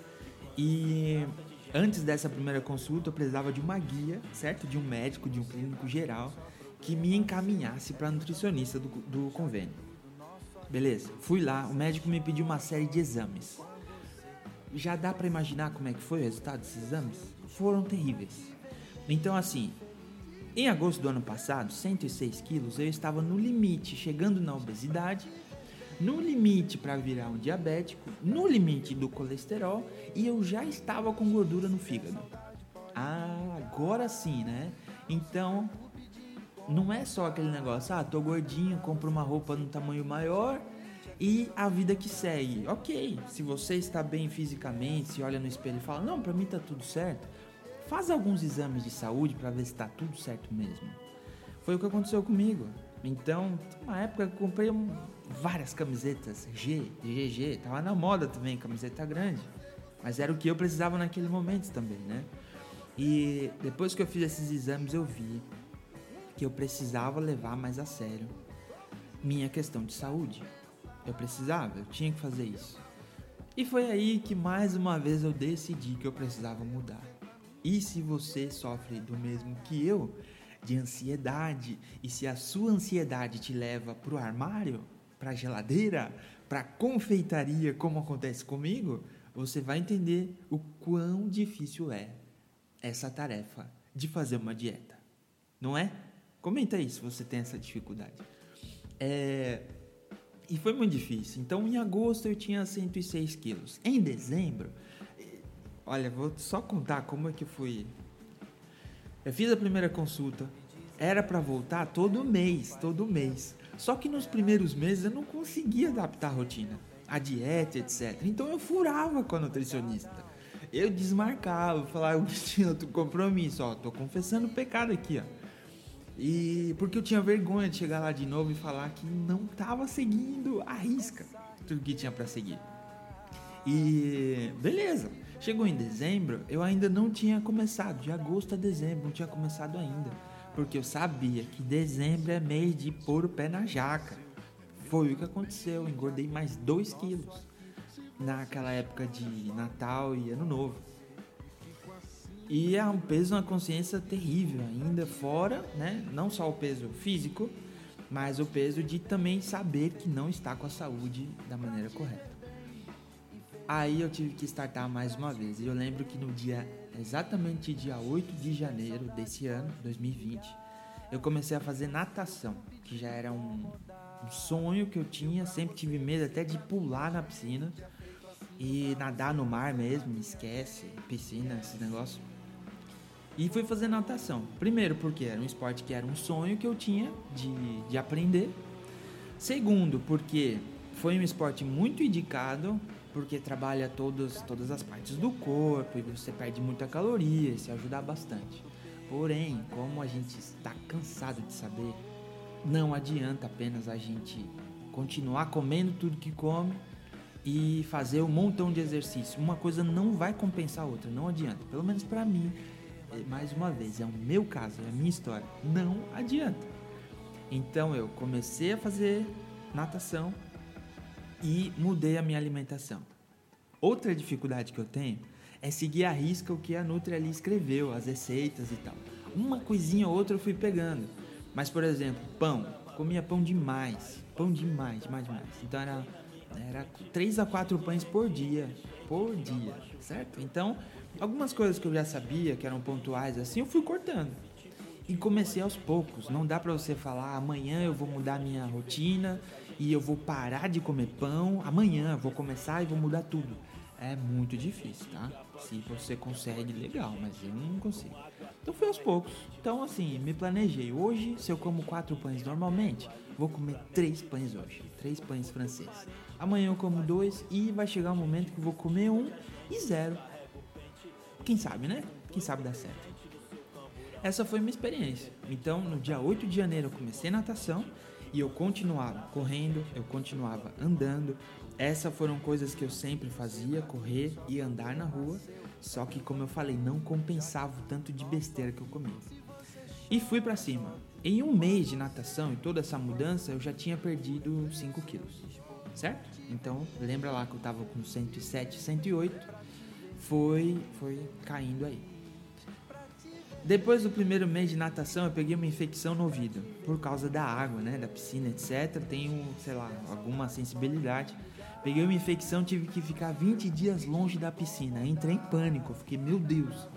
E 0.56 1.26
antes 1.74 2.02
dessa 2.02 2.28
primeira 2.28 2.60
consulta 2.60 3.08
eu 3.08 3.12
precisava 3.12 3.52
de 3.52 3.60
uma 3.60 3.78
guia, 3.78 4.20
certo? 4.32 4.66
De 4.66 4.78
um 4.78 4.82
médico, 4.82 5.28
de 5.28 5.40
um 5.40 5.44
clínico 5.44 5.88
geral, 5.88 6.32
que 6.80 6.94
me 6.94 7.16
encaminhasse 7.16 7.94
para 7.94 8.10
nutricionista 8.10 8.78
do, 8.78 8.88
do 8.88 9.30
convênio. 9.32 9.85
Beleza, 10.68 11.10
fui 11.20 11.40
lá, 11.40 11.66
o 11.66 11.74
médico 11.74 12.08
me 12.08 12.20
pediu 12.20 12.44
uma 12.44 12.58
série 12.58 12.86
de 12.86 12.98
exames. 12.98 13.60
Já 14.74 14.96
dá 14.96 15.14
para 15.14 15.26
imaginar 15.26 15.70
como 15.70 15.88
é 15.88 15.92
que 15.92 16.00
foi 16.00 16.20
o 16.20 16.22
resultado 16.24 16.60
desses 16.60 16.82
exames? 16.82 17.16
Foram 17.48 17.82
terríveis. 17.82 18.50
Então 19.08 19.36
assim, 19.36 19.72
em 20.56 20.68
agosto 20.68 21.00
do 21.00 21.08
ano 21.08 21.20
passado, 21.20 21.72
106 21.72 22.40
quilos, 22.40 22.78
eu 22.78 22.88
estava 22.88 23.22
no 23.22 23.38
limite, 23.38 23.94
chegando 23.94 24.40
na 24.40 24.54
obesidade, 24.54 25.28
no 26.00 26.20
limite 26.20 26.76
para 26.76 26.96
virar 26.96 27.28
um 27.28 27.38
diabético, 27.38 28.10
no 28.22 28.46
limite 28.46 28.94
do 28.94 29.08
colesterol 29.08 29.88
e 30.14 30.26
eu 30.26 30.42
já 30.42 30.64
estava 30.64 31.12
com 31.12 31.30
gordura 31.30 31.68
no 31.68 31.78
fígado. 31.78 32.18
Ah, 32.94 33.58
agora 33.58 34.08
sim, 34.08 34.44
né? 34.44 34.72
Então, 35.08 35.70
não 36.68 36.92
é 36.92 37.04
só 37.04 37.26
aquele 37.26 37.50
negócio, 37.50 37.94
ah, 37.94 38.02
tô 38.02 38.20
gordinho, 38.20 38.78
compro 38.78 39.08
uma 39.08 39.22
roupa 39.22 39.56
no 39.56 39.66
tamanho 39.66 40.04
maior 40.04 40.60
e 41.20 41.50
a 41.56 41.68
vida 41.68 41.94
que 41.94 42.08
segue. 42.08 42.66
Ok, 42.66 43.18
se 43.28 43.42
você 43.42 43.76
está 43.76 44.02
bem 44.02 44.28
fisicamente, 44.28 45.12
se 45.12 45.22
olha 45.22 45.38
no 45.38 45.46
espelho 45.46 45.78
e 45.78 45.80
fala, 45.80 46.00
não, 46.00 46.20
para 46.20 46.32
mim 46.32 46.44
tá 46.44 46.58
tudo 46.58 46.84
certo, 46.84 47.28
faz 47.86 48.10
alguns 48.10 48.42
exames 48.42 48.84
de 48.84 48.90
saúde 48.90 49.34
para 49.34 49.50
ver 49.50 49.64
se 49.64 49.72
está 49.72 49.88
tudo 49.88 50.16
certo 50.18 50.52
mesmo. 50.52 50.88
Foi 51.62 51.74
o 51.74 51.78
que 51.78 51.86
aconteceu 51.86 52.22
comigo. 52.22 52.66
Então, 53.02 53.58
uma 53.82 54.00
época 54.00 54.24
eu 54.24 54.30
comprei 54.30 54.70
várias 55.28 55.72
camisetas 55.72 56.48
G, 56.52 56.90
GG, 57.02 57.60
tava 57.62 57.80
na 57.80 57.94
moda 57.94 58.26
também, 58.26 58.56
camiseta 58.56 59.04
grande. 59.04 59.40
Mas 60.02 60.18
era 60.18 60.32
o 60.32 60.36
que 60.36 60.48
eu 60.48 60.54
precisava 60.54 60.98
naquele 60.98 61.28
momento 61.28 61.70
também, 61.70 61.98
né? 61.98 62.24
E 62.98 63.50
depois 63.62 63.94
que 63.94 64.02
eu 64.02 64.06
fiz 64.06 64.22
esses 64.22 64.50
exames, 64.50 64.94
eu 64.94 65.04
vi 65.04 65.42
que 66.36 66.44
eu 66.44 66.50
precisava 66.50 67.18
levar 67.20 67.56
mais 67.56 67.78
a 67.78 67.86
sério 67.86 68.28
minha 69.22 69.48
questão 69.48 69.84
de 69.84 69.92
saúde. 69.92 70.42
Eu 71.04 71.14
precisava, 71.14 71.78
eu 71.78 71.84
tinha 71.86 72.12
que 72.12 72.20
fazer 72.20 72.44
isso. 72.44 72.78
E 73.56 73.64
foi 73.64 73.90
aí 73.90 74.18
que 74.18 74.34
mais 74.34 74.76
uma 74.76 74.98
vez 74.98 75.24
eu 75.24 75.32
decidi 75.32 75.94
que 75.94 76.06
eu 76.06 76.12
precisava 76.12 76.64
mudar. 76.64 77.02
E 77.64 77.80
se 77.80 78.00
você 78.02 78.50
sofre 78.50 79.00
do 79.00 79.16
mesmo 79.16 79.56
que 79.64 79.84
eu, 79.84 80.14
de 80.62 80.76
ansiedade, 80.76 81.78
e 82.02 82.10
se 82.10 82.26
a 82.26 82.36
sua 82.36 82.70
ansiedade 82.70 83.38
te 83.38 83.52
leva 83.52 83.94
para 83.94 84.14
o 84.14 84.18
armário, 84.18 84.84
para 85.18 85.30
a 85.30 85.34
geladeira, 85.34 86.14
para 86.48 86.60
a 86.60 86.64
confeitaria, 86.64 87.72
como 87.72 87.98
acontece 87.98 88.44
comigo, 88.44 89.02
você 89.34 89.60
vai 89.60 89.78
entender 89.78 90.38
o 90.50 90.58
quão 90.58 91.28
difícil 91.28 91.90
é 91.90 92.10
essa 92.82 93.10
tarefa 93.10 93.70
de 93.94 94.06
fazer 94.06 94.36
uma 94.36 94.54
dieta. 94.54 94.96
Não 95.60 95.76
é? 95.76 95.92
Comenta 96.46 96.76
aí 96.76 96.88
se 96.88 97.00
você 97.00 97.24
tem 97.24 97.40
essa 97.40 97.58
dificuldade. 97.58 98.14
É... 99.00 99.62
E 100.48 100.56
foi 100.56 100.72
muito 100.72 100.92
difícil. 100.92 101.42
Então, 101.42 101.66
em 101.66 101.76
agosto 101.76 102.28
eu 102.28 102.36
tinha 102.36 102.64
106 102.64 103.34
quilos. 103.34 103.80
Em 103.82 104.00
dezembro, 104.00 104.70
Olha, 105.88 106.10
vou 106.10 106.32
só 106.36 106.60
contar 106.60 107.02
como 107.02 107.28
é 107.28 107.32
que 107.32 107.44
fui. 107.44 107.86
Eu 109.24 109.32
fiz 109.32 109.50
a 109.52 109.56
primeira 109.56 109.88
consulta, 109.88 110.50
era 110.98 111.22
para 111.22 111.38
voltar 111.38 111.86
todo 111.86 112.24
mês, 112.24 112.76
todo 112.80 113.06
mês. 113.06 113.54
Só 113.78 113.94
que 113.94 114.08
nos 114.08 114.26
primeiros 114.26 114.74
meses 114.74 115.04
eu 115.04 115.12
não 115.12 115.22
conseguia 115.22 115.90
adaptar 115.90 116.28
a 116.28 116.30
rotina, 116.30 116.76
a 117.06 117.20
dieta, 117.20 117.78
etc. 117.78 118.20
Então 118.24 118.48
eu 118.48 118.58
furava 118.58 119.22
com 119.22 119.36
a 119.36 119.40
nutricionista. 119.40 120.24
Eu 120.72 120.90
desmarcava, 120.90 121.86
falava, 121.86 122.18
eu 122.18 122.26
tinha 122.34 122.68
outro 122.68 122.88
compromisso, 122.88 123.62
ó, 123.62 123.76
tô 123.76 123.92
confessando 123.92 124.48
o 124.48 124.50
pecado 124.50 124.92
aqui, 124.92 125.18
ó. 125.18 125.35
E 126.18 126.74
porque 126.78 126.96
eu 126.96 127.02
tinha 127.02 127.20
vergonha 127.20 127.68
de 127.68 127.76
chegar 127.76 128.00
lá 128.00 128.10
de 128.10 128.24
novo 128.24 128.50
e 128.50 128.54
falar 128.54 128.88
que 128.90 129.06
não 129.06 129.46
tava 129.46 129.86
seguindo 129.86 130.62
a 130.62 130.72
risca 130.72 131.26
tudo 131.66 131.82
que 131.82 131.94
tinha 131.94 132.12
para 132.12 132.26
seguir. 132.26 132.58
E 133.66 134.52
beleza. 134.60 135.10
Chegou 135.38 135.66
em 135.66 135.76
dezembro, 135.76 136.40
eu 136.48 136.62
ainda 136.62 136.88
não 136.88 137.10
tinha 137.10 137.40
começado, 137.42 138.00
de 138.00 138.10
agosto 138.10 138.54
a 138.54 138.56
dezembro, 138.56 139.04
não 139.04 139.10
tinha 139.10 139.28
começado 139.28 139.76
ainda, 139.76 140.10
porque 140.54 140.78
eu 140.78 140.82
sabia 140.82 141.42
que 141.42 141.62
dezembro 141.62 142.32
é 142.32 142.40
mês 142.40 142.74
de 142.74 142.90
pôr 142.90 143.26
o 143.26 143.28
pé 143.28 143.46
na 143.46 143.66
jaca. 143.66 144.16
Foi 144.88 145.12
o 145.12 145.16
que 145.16 145.24
aconteceu, 145.24 145.82
eu 145.82 145.88
engordei 145.90 146.26
mais 146.26 146.56
2 146.56 146.94
quilos 146.94 147.46
naquela 148.18 148.72
época 148.72 149.06
de 149.06 149.52
Natal 149.52 150.14
e 150.14 150.30
Ano 150.30 150.46
Novo. 150.46 150.76
E 152.48 152.76
é 152.76 152.84
um 152.84 153.00
peso 153.00 153.34
na 153.34 153.42
consciência 153.42 154.00
terrível 154.00 154.60
ainda, 154.60 155.04
fora, 155.04 155.62
né? 155.76 156.06
Não 156.12 156.30
só 156.30 156.48
o 156.48 156.52
peso 156.52 156.88
físico, 156.90 157.50
mas 158.10 158.38
o 158.38 158.46
peso 158.46 158.82
de 158.82 158.98
também 158.98 159.40
saber 159.40 159.90
que 159.90 160.08
não 160.08 160.28
está 160.28 160.54
com 160.54 160.66
a 160.66 160.70
saúde 160.70 161.28
da 161.48 161.56
maneira 161.56 161.90
correta. 161.90 162.30
Aí 163.66 164.00
eu 164.00 164.08
tive 164.08 164.34
que 164.34 164.44
startar 164.44 164.88
mais 164.88 165.16
uma 165.16 165.34
vez. 165.34 165.58
E 165.58 165.66
eu 165.66 165.74
lembro 165.74 166.04
que 166.04 166.16
no 166.16 166.32
dia, 166.32 166.66
exatamente 166.96 167.74
dia 167.74 167.98
8 167.98 168.32
de 168.34 168.52
janeiro 168.52 169.04
desse 169.16 169.48
ano, 169.48 169.72
2020, 169.82 170.46
eu 171.10 171.18
comecei 171.18 171.56
a 171.56 171.60
fazer 171.60 171.88
natação, 171.88 172.54
que 172.84 172.96
já 172.96 173.08
era 173.08 173.32
um, 173.32 173.72
um 174.24 174.30
sonho 174.30 174.86
que 174.86 174.98
eu 174.98 175.04
tinha, 175.04 175.46
sempre 175.46 175.74
tive 175.74 175.98
medo 175.98 176.24
até 176.24 176.44
de 176.44 176.58
pular 176.58 177.10
na 177.10 177.22
piscina 177.22 177.72
e 178.56 178.96
nadar 178.98 179.34
no 179.34 179.44
mar 179.44 179.74
mesmo, 179.74 180.16
esquece, 180.16 180.86
piscina, 181.08 181.58
esse 181.60 181.76
negócio. 181.78 182.20
E 183.38 183.48
fui 183.48 183.64
fazer 183.64 183.88
natação. 183.88 184.42
Primeiro, 184.58 184.94
porque 184.94 185.24
era 185.24 185.40
um 185.40 185.44
esporte 185.44 185.84
que 185.84 185.92
era 185.92 186.06
um 186.06 186.16
sonho 186.16 186.56
que 186.56 186.66
eu 186.66 186.74
tinha 186.74 187.12
de, 187.34 187.82
de 187.88 187.98
aprender. 187.98 188.50
Segundo, 189.38 190.00
porque 190.06 190.58
foi 190.94 191.18
um 191.18 191.22
esporte 191.22 191.64
muito 191.64 192.02
indicado 192.02 192.80
porque 193.12 193.38
trabalha 193.38 193.88
todas, 193.88 194.42
todas 194.42 194.70
as 194.70 194.82
partes 194.82 195.16
do 195.16 195.30
corpo 195.30 195.98
e 195.98 196.02
você 196.02 196.30
perde 196.30 196.60
muita 196.60 196.86
caloria, 196.86 197.50
isso 197.50 197.72
ajuda 197.72 198.02
bastante. 198.02 198.62
Porém, 199.08 199.58
como 199.70 200.02
a 200.02 200.06
gente 200.06 200.38
está 200.38 200.74
cansado 200.86 201.40
de 201.40 201.52
saber, 201.52 201.94
não 202.62 202.92
adianta 202.92 203.46
apenas 203.46 203.88
a 203.88 203.96
gente 203.96 204.44
continuar 204.92 205.46
comendo 205.46 205.92
tudo 205.92 206.18
que 206.18 206.30
come 206.30 206.74
e 207.42 207.86
fazer 207.90 208.20
um 208.20 208.28
montão 208.28 208.70
de 208.70 208.80
exercício. 208.80 209.40
Uma 209.40 209.56
coisa 209.56 209.82
não 209.82 210.12
vai 210.12 210.34
compensar 210.34 210.84
a 210.84 210.86
outra, 210.86 211.10
não 211.10 211.28
adianta. 211.28 211.64
Pelo 211.70 211.82
menos 211.82 212.02
para 212.02 212.22
mim, 212.22 212.52
mais 213.28 213.52
uma 213.52 213.70
vez, 213.70 214.00
é 214.00 214.04
o 214.04 214.12
meu 214.12 214.44
caso, 214.44 214.80
é 214.82 214.88
a 214.88 214.92
minha 214.92 215.10
história. 215.10 215.46
Não 215.62 215.98
adianta. 216.14 216.66
Então 217.50 217.94
eu 217.94 218.08
comecei 218.08 218.72
a 218.72 218.76
fazer 218.76 219.26
natação 219.74 220.32
e 221.42 221.72
mudei 221.78 222.18
a 222.18 222.22
minha 222.22 222.38
alimentação. 222.38 223.00
Outra 223.80 224.14
dificuldade 224.14 224.72
que 224.72 224.78
eu 224.78 224.84
tenho 224.84 225.18
é 225.62 225.70
seguir 225.70 226.04
a 226.04 226.12
risca 226.12 226.52
o 226.52 226.58
que 226.58 226.74
a 226.74 226.82
Nutri 226.82 227.14
ali 227.14 227.30
escreveu, 227.30 227.92
as 227.92 228.06
receitas 228.06 228.70
e 228.70 228.76
tal. 228.76 228.94
Uma 229.34 229.60
coisinha 229.60 230.08
ou 230.08 230.14
outra 230.14 230.34
eu 230.34 230.40
fui 230.40 230.54
pegando. 230.54 231.08
Mas, 231.54 231.70
por 231.70 231.84
exemplo, 231.84 232.20
pão. 232.38 232.66
Comia 232.96 233.22
pão 233.22 233.42
demais. 233.42 234.22
Pão 234.34 234.50
demais, 234.50 235.02
demais, 235.02 235.24
demais. 235.24 235.46
Então 235.62 235.80
era, 235.80 236.06
era 236.68 236.86
3 237.12 237.38
a 237.38 237.46
4 237.46 237.78
pães 237.78 238.04
por 238.04 238.28
dia. 238.28 238.68
Por 239.08 239.36
dia, 239.36 239.74
certo? 240.00 240.40
Então, 240.40 240.76
algumas 241.20 241.52
coisas 241.52 241.78
que 241.78 241.86
eu 241.86 241.92
já 241.94 242.04
sabia 242.04 242.56
que 242.56 242.66
eram 242.66 242.80
pontuais 242.80 243.38
assim, 243.38 243.60
eu 243.60 243.66
fui 243.66 243.82
cortando. 243.82 244.30
E 245.08 245.16
comecei 245.16 245.62
aos 245.62 245.76
poucos. 245.76 246.28
Não 246.28 246.44
dá 246.44 246.58
para 246.58 246.72
você 246.72 246.94
falar 246.94 247.36
amanhã 247.36 247.82
eu 247.82 247.92
vou 247.92 248.08
mudar 248.08 248.40
minha 248.40 248.64
rotina 248.64 249.40
e 249.78 249.92
eu 249.92 250.00
vou 250.00 250.16
parar 250.16 250.68
de 250.68 250.80
comer 250.80 251.06
pão. 251.18 251.62
Amanhã 251.64 252.16
vou 252.16 252.32
começar 252.32 252.82
e 252.82 252.86
vou 252.86 252.98
mudar 252.98 253.22
tudo. 253.22 253.56
É 253.98 254.14
muito 254.14 254.56
difícil, 254.56 255.06
tá? 255.12 255.30
Se 255.60 255.82
você 255.88 256.16
consegue, 256.16 256.72
legal, 256.72 257.16
mas 257.20 257.34
eu 257.42 257.54
não 257.54 257.78
consigo. 257.78 258.14
Então 258.60 258.74
foi 258.74 258.88
aos 258.88 258.98
poucos. 258.98 259.32
Então 259.60 259.82
assim, 259.82 260.18
me 260.18 260.34
planejei. 260.34 260.92
Hoje, 260.92 261.36
se 261.38 261.50
eu 261.50 261.56
como 261.56 261.82
quatro 261.84 262.16
pães 262.16 262.42
normalmente, 262.42 263.08
vou 263.38 263.48
comer 263.48 263.76
três 263.94 264.20
pães 264.20 264.54
hoje. 264.54 264.82
Três 264.98 265.20
pães 265.20 265.48
franceses. 265.50 266.06
Amanhã 266.38 266.66
eu 266.66 266.76
como 266.76 267.02
dois 267.02 267.44
e 267.50 267.70
vai 267.70 267.86
chegar 267.86 268.12
um 268.12 268.16
momento 268.16 268.52
que 268.52 268.58
eu 268.58 268.64
vou 268.64 268.72
comer 268.72 269.08
um 269.08 269.30
e 269.70 269.78
zero. 269.78 270.18
Quem 271.46 271.56
sabe, 271.56 271.86
né? 271.86 272.02
Quem 272.32 272.42
sabe 272.42 272.64
dá 272.64 272.74
certo. 272.74 272.96
Essa 274.20 274.44
foi 274.44 274.58
minha 274.58 274.70
experiência. 274.70 275.32
Então, 275.48 275.80
no 275.80 276.00
dia 276.00 276.18
8 276.18 276.44
de 276.44 276.56
janeiro 276.56 276.88
eu 276.88 276.90
comecei 276.90 277.30
natação 277.30 277.84
e 278.32 278.40
eu 278.40 278.50
continuava 278.50 279.28
correndo, 279.28 279.86
eu 279.94 280.02
continuava 280.02 280.74
andando. 280.76 281.36
Essas 281.78 282.12
foram 282.12 282.40
coisas 282.40 282.74
que 282.74 282.84
eu 282.84 282.90
sempre 282.90 283.30
fazia, 283.30 283.80
correr 283.80 284.36
e 284.48 284.60
andar 284.60 284.96
na 284.96 285.04
rua. 285.04 285.38
Só 285.80 286.04
que, 286.04 286.18
como 286.18 286.42
eu 286.42 286.48
falei, 286.48 286.76
não 286.76 286.98
compensava 286.98 287.78
o 287.78 287.82
tanto 287.84 288.12
de 288.12 288.24
besteira 288.24 288.72
que 288.72 288.80
eu 288.80 288.88
comia. 288.88 289.14
E 290.10 290.18
fui 290.18 290.40
para 290.40 290.56
cima. 290.56 290.96
Em 291.22 291.44
um 291.44 291.56
mês 291.56 291.88
de 291.88 291.94
natação 291.94 292.52
e 292.54 292.56
toda 292.56 292.80
essa 292.80 292.98
mudança, 292.98 293.52
eu 293.52 293.60
já 293.60 293.72
tinha 293.72 293.96
perdido 293.96 294.68
5 294.72 295.00
quilos, 295.02 295.44
certo? 295.94 296.28
Então, 296.50 296.84
lembra 297.00 297.30
lá 297.30 297.46
que 297.46 297.54
eu 297.54 297.60
tava 297.60 297.84
com 297.84 298.02
107, 298.02 298.80
108, 298.80 299.65
foi, 300.28 300.78
foi 300.98 301.18
caindo 301.44 301.84
aí. 301.84 302.00
Depois 303.64 304.04
do 304.04 304.10
primeiro 304.10 304.46
mês 304.46 304.70
de 304.70 304.76
natação, 304.76 305.24
eu 305.24 305.30
peguei 305.30 305.56
uma 305.56 305.66
infecção 305.66 306.14
no 306.14 306.24
ouvido, 306.24 306.62
por 306.84 307.00
causa 307.00 307.28
da 307.28 307.42
água, 307.42 307.80
né, 307.80 307.98
da 307.98 308.06
piscina, 308.06 308.48
etc. 308.48 309.02
Tenho, 309.08 309.44
sei 309.58 309.74
lá, 309.74 309.90
alguma 310.08 310.48
sensibilidade. 310.48 311.36
Peguei 311.82 312.04
uma 312.04 312.14
infecção, 312.14 312.62
tive 312.62 312.86
que 312.86 313.00
ficar 313.00 313.32
20 313.32 313.68
dias 313.70 314.04
longe 314.04 314.38
da 314.38 314.52
piscina. 314.52 315.04
Entrei 315.04 315.34
em 315.34 315.38
pânico, 315.38 315.94
fiquei, 315.94 316.16
meu 316.16 316.38
Deus, 316.38 316.88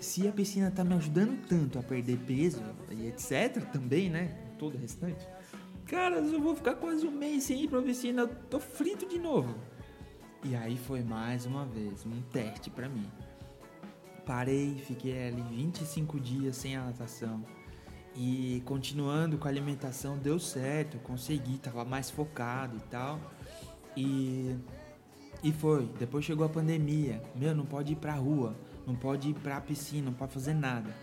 se 0.00 0.26
a 0.26 0.32
piscina 0.32 0.70
tá 0.70 0.82
me 0.82 0.94
ajudando 0.94 1.46
tanto 1.46 1.78
a 1.78 1.82
perder 1.82 2.18
peso 2.18 2.62
e 2.90 3.06
etc, 3.06 3.64
também, 3.70 4.10
né, 4.10 4.36
todo 4.58 4.74
o 4.74 4.78
restante. 4.78 5.24
Cara, 5.86 6.16
eu 6.16 6.40
vou 6.40 6.56
ficar 6.56 6.74
quase 6.74 7.06
um 7.06 7.12
mês 7.12 7.44
sem 7.44 7.62
ir 7.62 7.68
pra 7.68 7.82
piscina, 7.82 8.22
eu 8.22 8.28
tô 8.28 8.58
frito 8.58 9.06
de 9.06 9.18
novo. 9.18 9.54
E 10.42 10.56
aí 10.56 10.76
foi 10.76 11.02
mais 11.02 11.44
uma 11.44 11.66
vez 11.66 12.06
um 12.06 12.22
teste 12.32 12.70
para 12.70 12.88
mim. 12.88 13.06
Parei, 14.24 14.76
fiquei 14.86 15.28
ali 15.28 15.42
25 15.42 16.18
dias 16.18 16.56
sem 16.56 16.76
a 16.76 16.84
natação. 16.84 17.44
E 18.16 18.62
continuando 18.64 19.36
com 19.36 19.46
a 19.46 19.50
alimentação 19.50 20.16
deu 20.16 20.38
certo, 20.38 20.98
consegui, 20.98 21.58
tava 21.58 21.84
mais 21.84 22.10
focado 22.10 22.76
e 22.76 22.80
tal. 22.88 23.20
E 23.94 24.56
e 25.42 25.52
foi, 25.52 25.86
depois 25.98 26.24
chegou 26.24 26.44
a 26.44 26.48
pandemia. 26.48 27.22
Meu, 27.34 27.54
não 27.54 27.64
pode 27.64 27.92
ir 27.92 27.96
pra 27.96 28.14
rua, 28.14 28.54
não 28.86 28.94
pode 28.94 29.30
ir 29.30 29.34
pra 29.34 29.60
piscina, 29.60 30.06
não 30.06 30.12
pode 30.12 30.32
fazer 30.32 30.54
nada. 30.54 30.94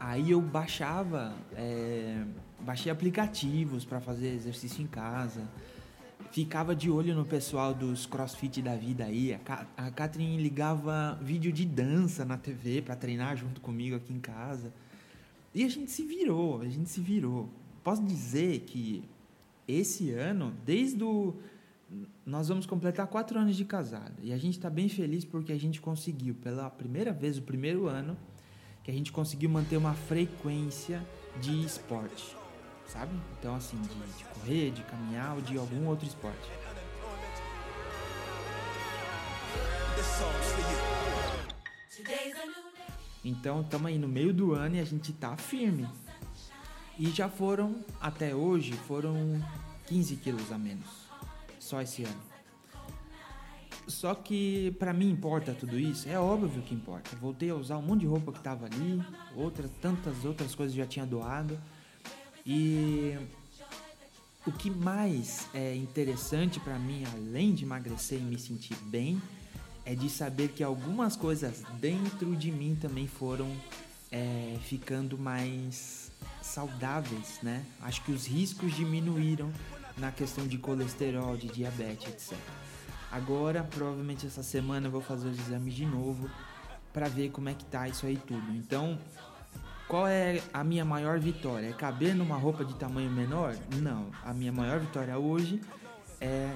Aí 0.00 0.32
eu 0.32 0.40
baixava, 0.40 1.32
é, 1.54 2.24
baixei 2.60 2.90
aplicativos 2.90 3.84
para 3.84 4.00
fazer 4.00 4.28
exercício 4.28 4.82
em 4.82 4.86
casa 4.86 5.48
ficava 6.34 6.74
de 6.74 6.90
olho 6.90 7.14
no 7.14 7.24
pessoal 7.24 7.72
dos 7.72 8.06
crossfit 8.06 8.60
da 8.60 8.74
vida 8.74 9.04
aí. 9.04 9.38
A, 9.76 9.88
Catherine 9.92 10.36
ligava 10.36 11.16
vídeo 11.22 11.52
de 11.52 11.64
dança 11.64 12.24
na 12.24 12.36
TV 12.36 12.82
para 12.82 12.96
treinar 12.96 13.36
junto 13.36 13.60
comigo 13.60 13.94
aqui 13.94 14.12
em 14.12 14.18
casa. 14.18 14.72
E 15.54 15.62
a 15.62 15.68
gente 15.68 15.92
se 15.92 16.04
virou, 16.04 16.60
a 16.60 16.68
gente 16.68 16.90
se 16.90 17.00
virou. 17.00 17.48
Posso 17.84 18.02
dizer 18.02 18.64
que 18.66 19.04
esse 19.68 20.10
ano, 20.10 20.52
desde 20.66 21.04
o. 21.04 21.36
Nós 22.26 22.48
vamos 22.48 22.66
completar 22.66 23.06
quatro 23.06 23.38
anos 23.38 23.54
de 23.54 23.64
casado. 23.64 24.14
E 24.20 24.32
a 24.32 24.36
gente 24.36 24.58
está 24.58 24.68
bem 24.68 24.88
feliz 24.88 25.24
porque 25.24 25.52
a 25.52 25.58
gente 25.58 25.80
conseguiu, 25.80 26.34
pela 26.34 26.68
primeira 26.68 27.12
vez, 27.12 27.38
o 27.38 27.42
primeiro 27.42 27.86
ano, 27.86 28.16
que 28.82 28.90
a 28.90 28.94
gente 28.94 29.12
conseguiu 29.12 29.48
manter 29.48 29.76
uma 29.76 29.94
frequência 29.94 31.00
de 31.40 31.64
esporte 31.64 32.34
sabe? 32.86 33.12
Então, 33.38 33.54
assim, 33.54 33.80
de, 33.80 33.88
de 33.88 34.24
correr, 34.24 34.70
de 34.70 34.82
caminhar 34.82 35.34
ou 35.34 35.40
de 35.40 35.58
algum 35.58 35.86
outro 35.86 36.06
esporte. 36.06 36.50
Então, 43.24 43.62
estamos 43.62 43.86
aí 43.86 43.98
no 43.98 44.08
meio 44.08 44.32
do 44.32 44.54
ano 44.54 44.76
e 44.76 44.80
a 44.80 44.84
gente 44.84 45.12
tá 45.12 45.36
firme. 45.36 45.88
E 46.98 47.10
já 47.10 47.28
foram, 47.28 47.84
até 48.00 48.34
hoje, 48.34 48.72
foram 48.72 49.42
15 49.86 50.16
quilos 50.16 50.52
a 50.52 50.58
menos. 50.58 51.08
Só 51.58 51.80
esse 51.80 52.04
ano. 52.04 52.34
Só 53.86 54.14
que 54.14 54.70
para 54.78 54.92
mim 54.92 55.10
importa 55.10 55.52
tudo 55.52 55.78
isso? 55.78 56.08
É 56.08 56.18
óbvio 56.18 56.62
que 56.62 56.74
importa. 56.74 57.16
Voltei 57.16 57.50
a 57.50 57.54
usar 57.54 57.76
um 57.76 57.82
monte 57.82 58.00
de 58.00 58.06
roupa 58.06 58.32
que 58.32 58.40
tava 58.40 58.66
ali, 58.66 59.02
outras 59.36 59.70
tantas 59.80 60.24
outras 60.24 60.54
coisas 60.54 60.74
já 60.74 60.86
tinha 60.86 61.04
doado. 61.04 61.58
E 62.46 63.16
o 64.46 64.52
que 64.52 64.70
mais 64.70 65.48
é 65.54 65.74
interessante 65.74 66.60
para 66.60 66.78
mim, 66.78 67.04
além 67.12 67.54
de 67.54 67.64
emagrecer 67.64 68.18
e 68.18 68.22
me 68.22 68.38
sentir 68.38 68.76
bem, 68.84 69.20
é 69.84 69.94
de 69.94 70.08
saber 70.10 70.48
que 70.48 70.62
algumas 70.62 71.16
coisas 71.16 71.62
dentro 71.80 72.36
de 72.36 72.50
mim 72.50 72.76
também 72.80 73.06
foram 73.06 73.50
é, 74.10 74.58
ficando 74.62 75.18
mais 75.18 76.10
saudáveis, 76.42 77.38
né? 77.42 77.64
Acho 77.80 78.02
que 78.02 78.12
os 78.12 78.26
riscos 78.26 78.74
diminuíram 78.74 79.50
na 79.96 80.12
questão 80.12 80.46
de 80.46 80.58
colesterol, 80.58 81.36
de 81.36 81.48
diabetes, 81.48 82.08
etc. 82.08 82.38
Agora, 83.10 83.62
provavelmente 83.62 84.26
essa 84.26 84.42
semana 84.42 84.88
eu 84.88 84.90
vou 84.90 85.00
fazer 85.00 85.28
os 85.28 85.38
exames 85.38 85.72
de 85.72 85.86
novo 85.86 86.28
para 86.92 87.08
ver 87.08 87.30
como 87.30 87.48
é 87.48 87.54
que 87.54 87.64
tá 87.64 87.88
isso 87.88 88.06
aí 88.06 88.16
tudo. 88.16 88.52
Então, 88.52 88.98
qual 89.88 90.06
é 90.06 90.42
a 90.52 90.64
minha 90.64 90.84
maior 90.84 91.18
vitória? 91.18 91.68
É 91.68 91.72
caber 91.72 92.14
numa 92.14 92.36
roupa 92.36 92.64
de 92.64 92.74
tamanho 92.74 93.10
menor? 93.10 93.56
Não. 93.82 94.10
A 94.22 94.32
minha 94.32 94.52
maior 94.52 94.80
vitória 94.80 95.18
hoje 95.18 95.60
é 96.20 96.54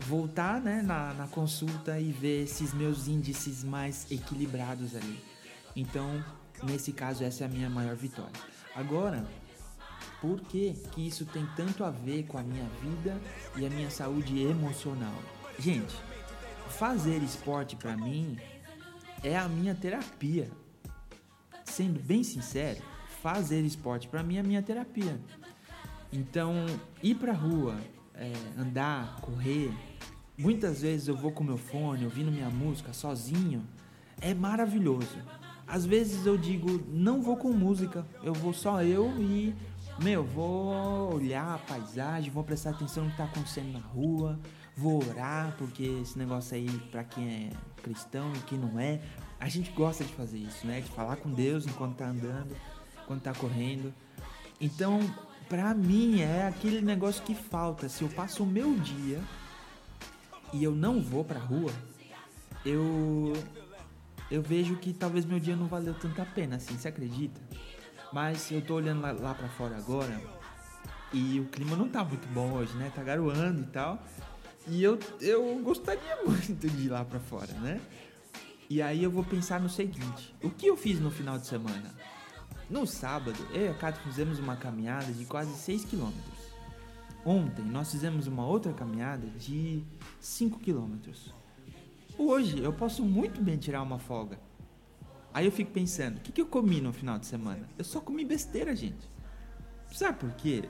voltar 0.00 0.60
né, 0.60 0.82
na, 0.82 1.12
na 1.12 1.26
consulta 1.26 1.98
e 2.00 2.10
ver 2.10 2.44
esses 2.44 2.72
meus 2.72 3.06
índices 3.06 3.62
mais 3.62 4.10
equilibrados 4.10 4.96
ali. 4.96 5.22
Então, 5.76 6.24
nesse 6.62 6.92
caso, 6.92 7.22
essa 7.22 7.44
é 7.44 7.46
a 7.46 7.50
minha 7.50 7.68
maior 7.68 7.94
vitória. 7.96 8.32
Agora, 8.74 9.26
por 10.20 10.40
que, 10.40 10.72
que 10.92 11.06
isso 11.06 11.26
tem 11.26 11.46
tanto 11.56 11.84
a 11.84 11.90
ver 11.90 12.24
com 12.24 12.38
a 12.38 12.42
minha 12.42 12.66
vida 12.82 13.20
e 13.56 13.66
a 13.66 13.70
minha 13.70 13.90
saúde 13.90 14.42
emocional? 14.42 15.14
Gente, 15.58 15.94
fazer 16.70 17.22
esporte 17.22 17.76
para 17.76 17.94
mim 17.94 18.38
é 19.22 19.36
a 19.36 19.46
minha 19.48 19.74
terapia 19.74 20.50
sendo 21.70 22.00
bem 22.00 22.22
sincero, 22.22 22.80
fazer 23.22 23.62
esporte 23.62 24.08
para 24.08 24.22
mim 24.22 24.36
é 24.36 24.42
minha 24.42 24.62
terapia. 24.62 25.20
Então, 26.12 26.66
ir 27.02 27.14
pra 27.14 27.32
rua, 27.32 27.76
é, 28.14 28.32
andar, 28.58 29.20
correr, 29.20 29.72
muitas 30.36 30.82
vezes 30.82 31.08
eu 31.08 31.16
vou 31.16 31.30
com 31.30 31.44
meu 31.44 31.56
fone, 31.56 32.04
ouvindo 32.04 32.30
minha 32.32 32.50
música 32.50 32.92
sozinho, 32.92 33.64
é 34.20 34.34
maravilhoso. 34.34 35.18
Às 35.66 35.86
vezes 35.86 36.26
eu 36.26 36.36
digo, 36.36 36.84
não 36.88 37.22
vou 37.22 37.36
com 37.36 37.52
música, 37.52 38.04
eu 38.24 38.34
vou 38.34 38.52
só 38.52 38.82
eu 38.82 39.08
e, 39.20 39.54
meu, 40.02 40.24
vou 40.24 41.14
olhar 41.14 41.54
a 41.54 41.58
paisagem, 41.58 42.30
vou 42.30 42.42
prestar 42.42 42.70
atenção 42.70 43.04
no 43.04 43.10
que 43.12 43.16
tá 43.16 43.24
acontecendo 43.24 43.72
na 43.72 43.78
rua, 43.78 44.38
vou 44.76 45.06
orar, 45.08 45.54
porque 45.56 45.84
esse 45.84 46.18
negócio 46.18 46.56
aí, 46.56 46.68
para 46.90 47.04
quem 47.04 47.28
é 47.28 47.50
cristão 47.82 48.32
e 48.34 48.40
quem 48.40 48.58
não 48.58 48.80
é, 48.80 49.00
a 49.40 49.48
gente 49.48 49.70
gosta 49.72 50.04
de 50.04 50.12
fazer 50.12 50.36
isso, 50.36 50.66
né? 50.66 50.82
De 50.82 50.90
falar 50.90 51.16
com 51.16 51.30
Deus 51.30 51.66
enquanto 51.66 51.96
tá 51.96 52.06
andando, 52.06 52.54
enquanto 53.02 53.22
tá 53.22 53.34
correndo. 53.34 53.92
Então, 54.60 55.00
pra 55.48 55.74
mim 55.74 56.20
é 56.20 56.46
aquele 56.46 56.82
negócio 56.82 57.22
que 57.24 57.34
falta. 57.34 57.88
Se 57.88 58.02
eu 58.02 58.08
passo 58.10 58.42
o 58.42 58.46
meu 58.46 58.74
dia 58.78 59.18
e 60.52 60.62
eu 60.62 60.72
não 60.72 61.00
vou 61.00 61.24
pra 61.24 61.40
rua, 61.40 61.72
eu 62.64 63.32
eu 64.30 64.42
vejo 64.42 64.76
que 64.76 64.92
talvez 64.92 65.24
meu 65.24 65.40
dia 65.40 65.56
não 65.56 65.66
valeu 65.66 65.94
tanta 65.94 66.24
pena 66.24 66.56
assim, 66.56 66.78
você 66.78 66.86
acredita? 66.86 67.40
Mas 68.12 68.50
eu 68.52 68.60
tô 68.60 68.74
olhando 68.74 69.00
lá, 69.00 69.10
lá 69.10 69.34
para 69.34 69.48
fora 69.48 69.76
agora 69.76 70.20
e 71.12 71.40
o 71.40 71.46
clima 71.46 71.74
não 71.74 71.88
tá 71.88 72.04
muito 72.04 72.28
bom 72.28 72.52
hoje, 72.52 72.76
né? 72.76 72.92
Tá 72.94 73.02
garoando 73.02 73.62
e 73.62 73.66
tal. 73.66 74.00
E 74.68 74.82
eu, 74.82 74.98
eu 75.20 75.58
gostaria 75.62 76.18
muito 76.24 76.68
de 76.68 76.86
ir 76.86 76.88
lá 76.90 77.04
para 77.04 77.18
fora, 77.18 77.52
né? 77.54 77.80
E 78.70 78.80
aí 78.80 79.02
eu 79.02 79.10
vou 79.10 79.24
pensar 79.24 79.60
no 79.60 79.68
seguinte: 79.68 80.32
o 80.40 80.48
que 80.48 80.68
eu 80.68 80.76
fiz 80.76 81.00
no 81.00 81.10
final 81.10 81.36
de 81.36 81.44
semana? 81.44 81.92
No 82.70 82.86
sábado, 82.86 83.44
eu 83.52 83.64
e 83.64 83.68
a 83.68 83.74
Kata 83.74 84.00
fizemos 84.02 84.38
uma 84.38 84.56
caminhada 84.56 85.12
de 85.12 85.24
quase 85.24 85.52
6 85.54 85.86
quilômetros. 85.86 86.38
Ontem 87.24 87.64
nós 87.64 87.90
fizemos 87.90 88.28
uma 88.28 88.46
outra 88.46 88.72
caminhada 88.72 89.26
de 89.26 89.82
5 90.20 90.60
quilômetros. 90.60 91.34
Hoje 92.16 92.62
eu 92.62 92.72
posso 92.72 93.04
muito 93.04 93.42
bem 93.42 93.56
tirar 93.56 93.82
uma 93.82 93.98
folga. 93.98 94.38
Aí 95.34 95.46
eu 95.46 95.52
fico 95.52 95.72
pensando, 95.72 96.18
o 96.18 96.20
que, 96.20 96.30
que 96.30 96.40
eu 96.40 96.46
comi 96.46 96.80
no 96.80 96.92
final 96.92 97.18
de 97.18 97.26
semana? 97.26 97.68
Eu 97.76 97.84
só 97.84 98.00
comi 98.00 98.24
besteira, 98.24 98.74
gente. 98.76 99.10
Sabe 99.92 100.18
por 100.18 100.32
quê? 100.34 100.68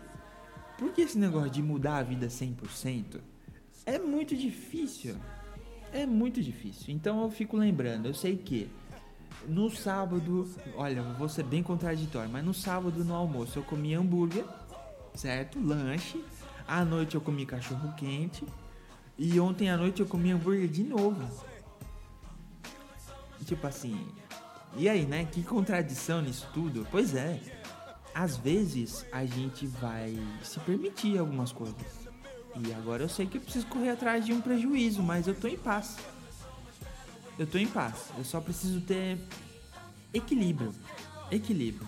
Porque 0.78 1.02
esse 1.02 1.18
negócio 1.18 1.50
de 1.50 1.62
mudar 1.62 1.98
a 1.98 2.02
vida 2.02 2.28
100% 2.28 3.20
é 3.84 3.98
muito 3.98 4.34
difícil. 4.34 5.16
É 5.92 6.06
muito 6.06 6.42
difícil. 6.42 6.94
Então 6.94 7.22
eu 7.22 7.30
fico 7.30 7.56
lembrando, 7.56 8.06
eu 8.06 8.14
sei 8.14 8.36
que 8.36 8.70
no 9.48 9.70
sábado, 9.70 10.48
olha, 10.76 11.02
vou 11.02 11.28
ser 11.28 11.44
bem 11.44 11.62
contraditório, 11.62 12.30
mas 12.30 12.44
no 12.44 12.52
sábado 12.52 13.04
no 13.04 13.14
almoço 13.14 13.58
eu 13.58 13.62
comi 13.62 13.94
hambúrguer, 13.94 14.44
certo? 15.14 15.58
Lanche. 15.58 16.22
À 16.66 16.84
noite 16.84 17.14
eu 17.14 17.20
comi 17.20 17.44
cachorro 17.44 17.92
quente. 17.96 18.44
E 19.18 19.38
ontem 19.40 19.68
à 19.68 19.76
noite 19.76 20.00
eu 20.00 20.06
comi 20.06 20.30
hambúrguer 20.30 20.68
de 20.68 20.84
novo. 20.84 21.28
Tipo 23.44 23.66
assim. 23.66 24.06
E 24.76 24.88
aí, 24.88 25.04
né? 25.04 25.24
Que 25.24 25.42
contradição 25.42 26.22
nisso 26.22 26.48
tudo? 26.54 26.86
Pois 26.90 27.14
é. 27.14 27.40
Às 28.14 28.36
vezes 28.36 29.04
a 29.10 29.24
gente 29.24 29.66
vai 29.66 30.16
se 30.42 30.60
permitir 30.60 31.18
algumas 31.18 31.52
coisas. 31.52 31.99
E 32.56 32.72
agora 32.74 33.02
eu 33.02 33.08
sei 33.08 33.26
que 33.26 33.38
eu 33.38 33.40
preciso 33.40 33.66
correr 33.66 33.90
atrás 33.90 34.24
de 34.24 34.32
um 34.32 34.40
prejuízo, 34.40 35.02
mas 35.02 35.26
eu 35.26 35.34
tô 35.34 35.46
em 35.46 35.56
paz. 35.56 35.96
Eu 37.38 37.46
tô 37.46 37.58
em 37.58 37.66
paz. 37.66 38.10
Eu 38.18 38.24
só 38.24 38.40
preciso 38.40 38.80
ter 38.80 39.18
equilíbrio. 40.12 40.74
Equilíbrio. 41.30 41.86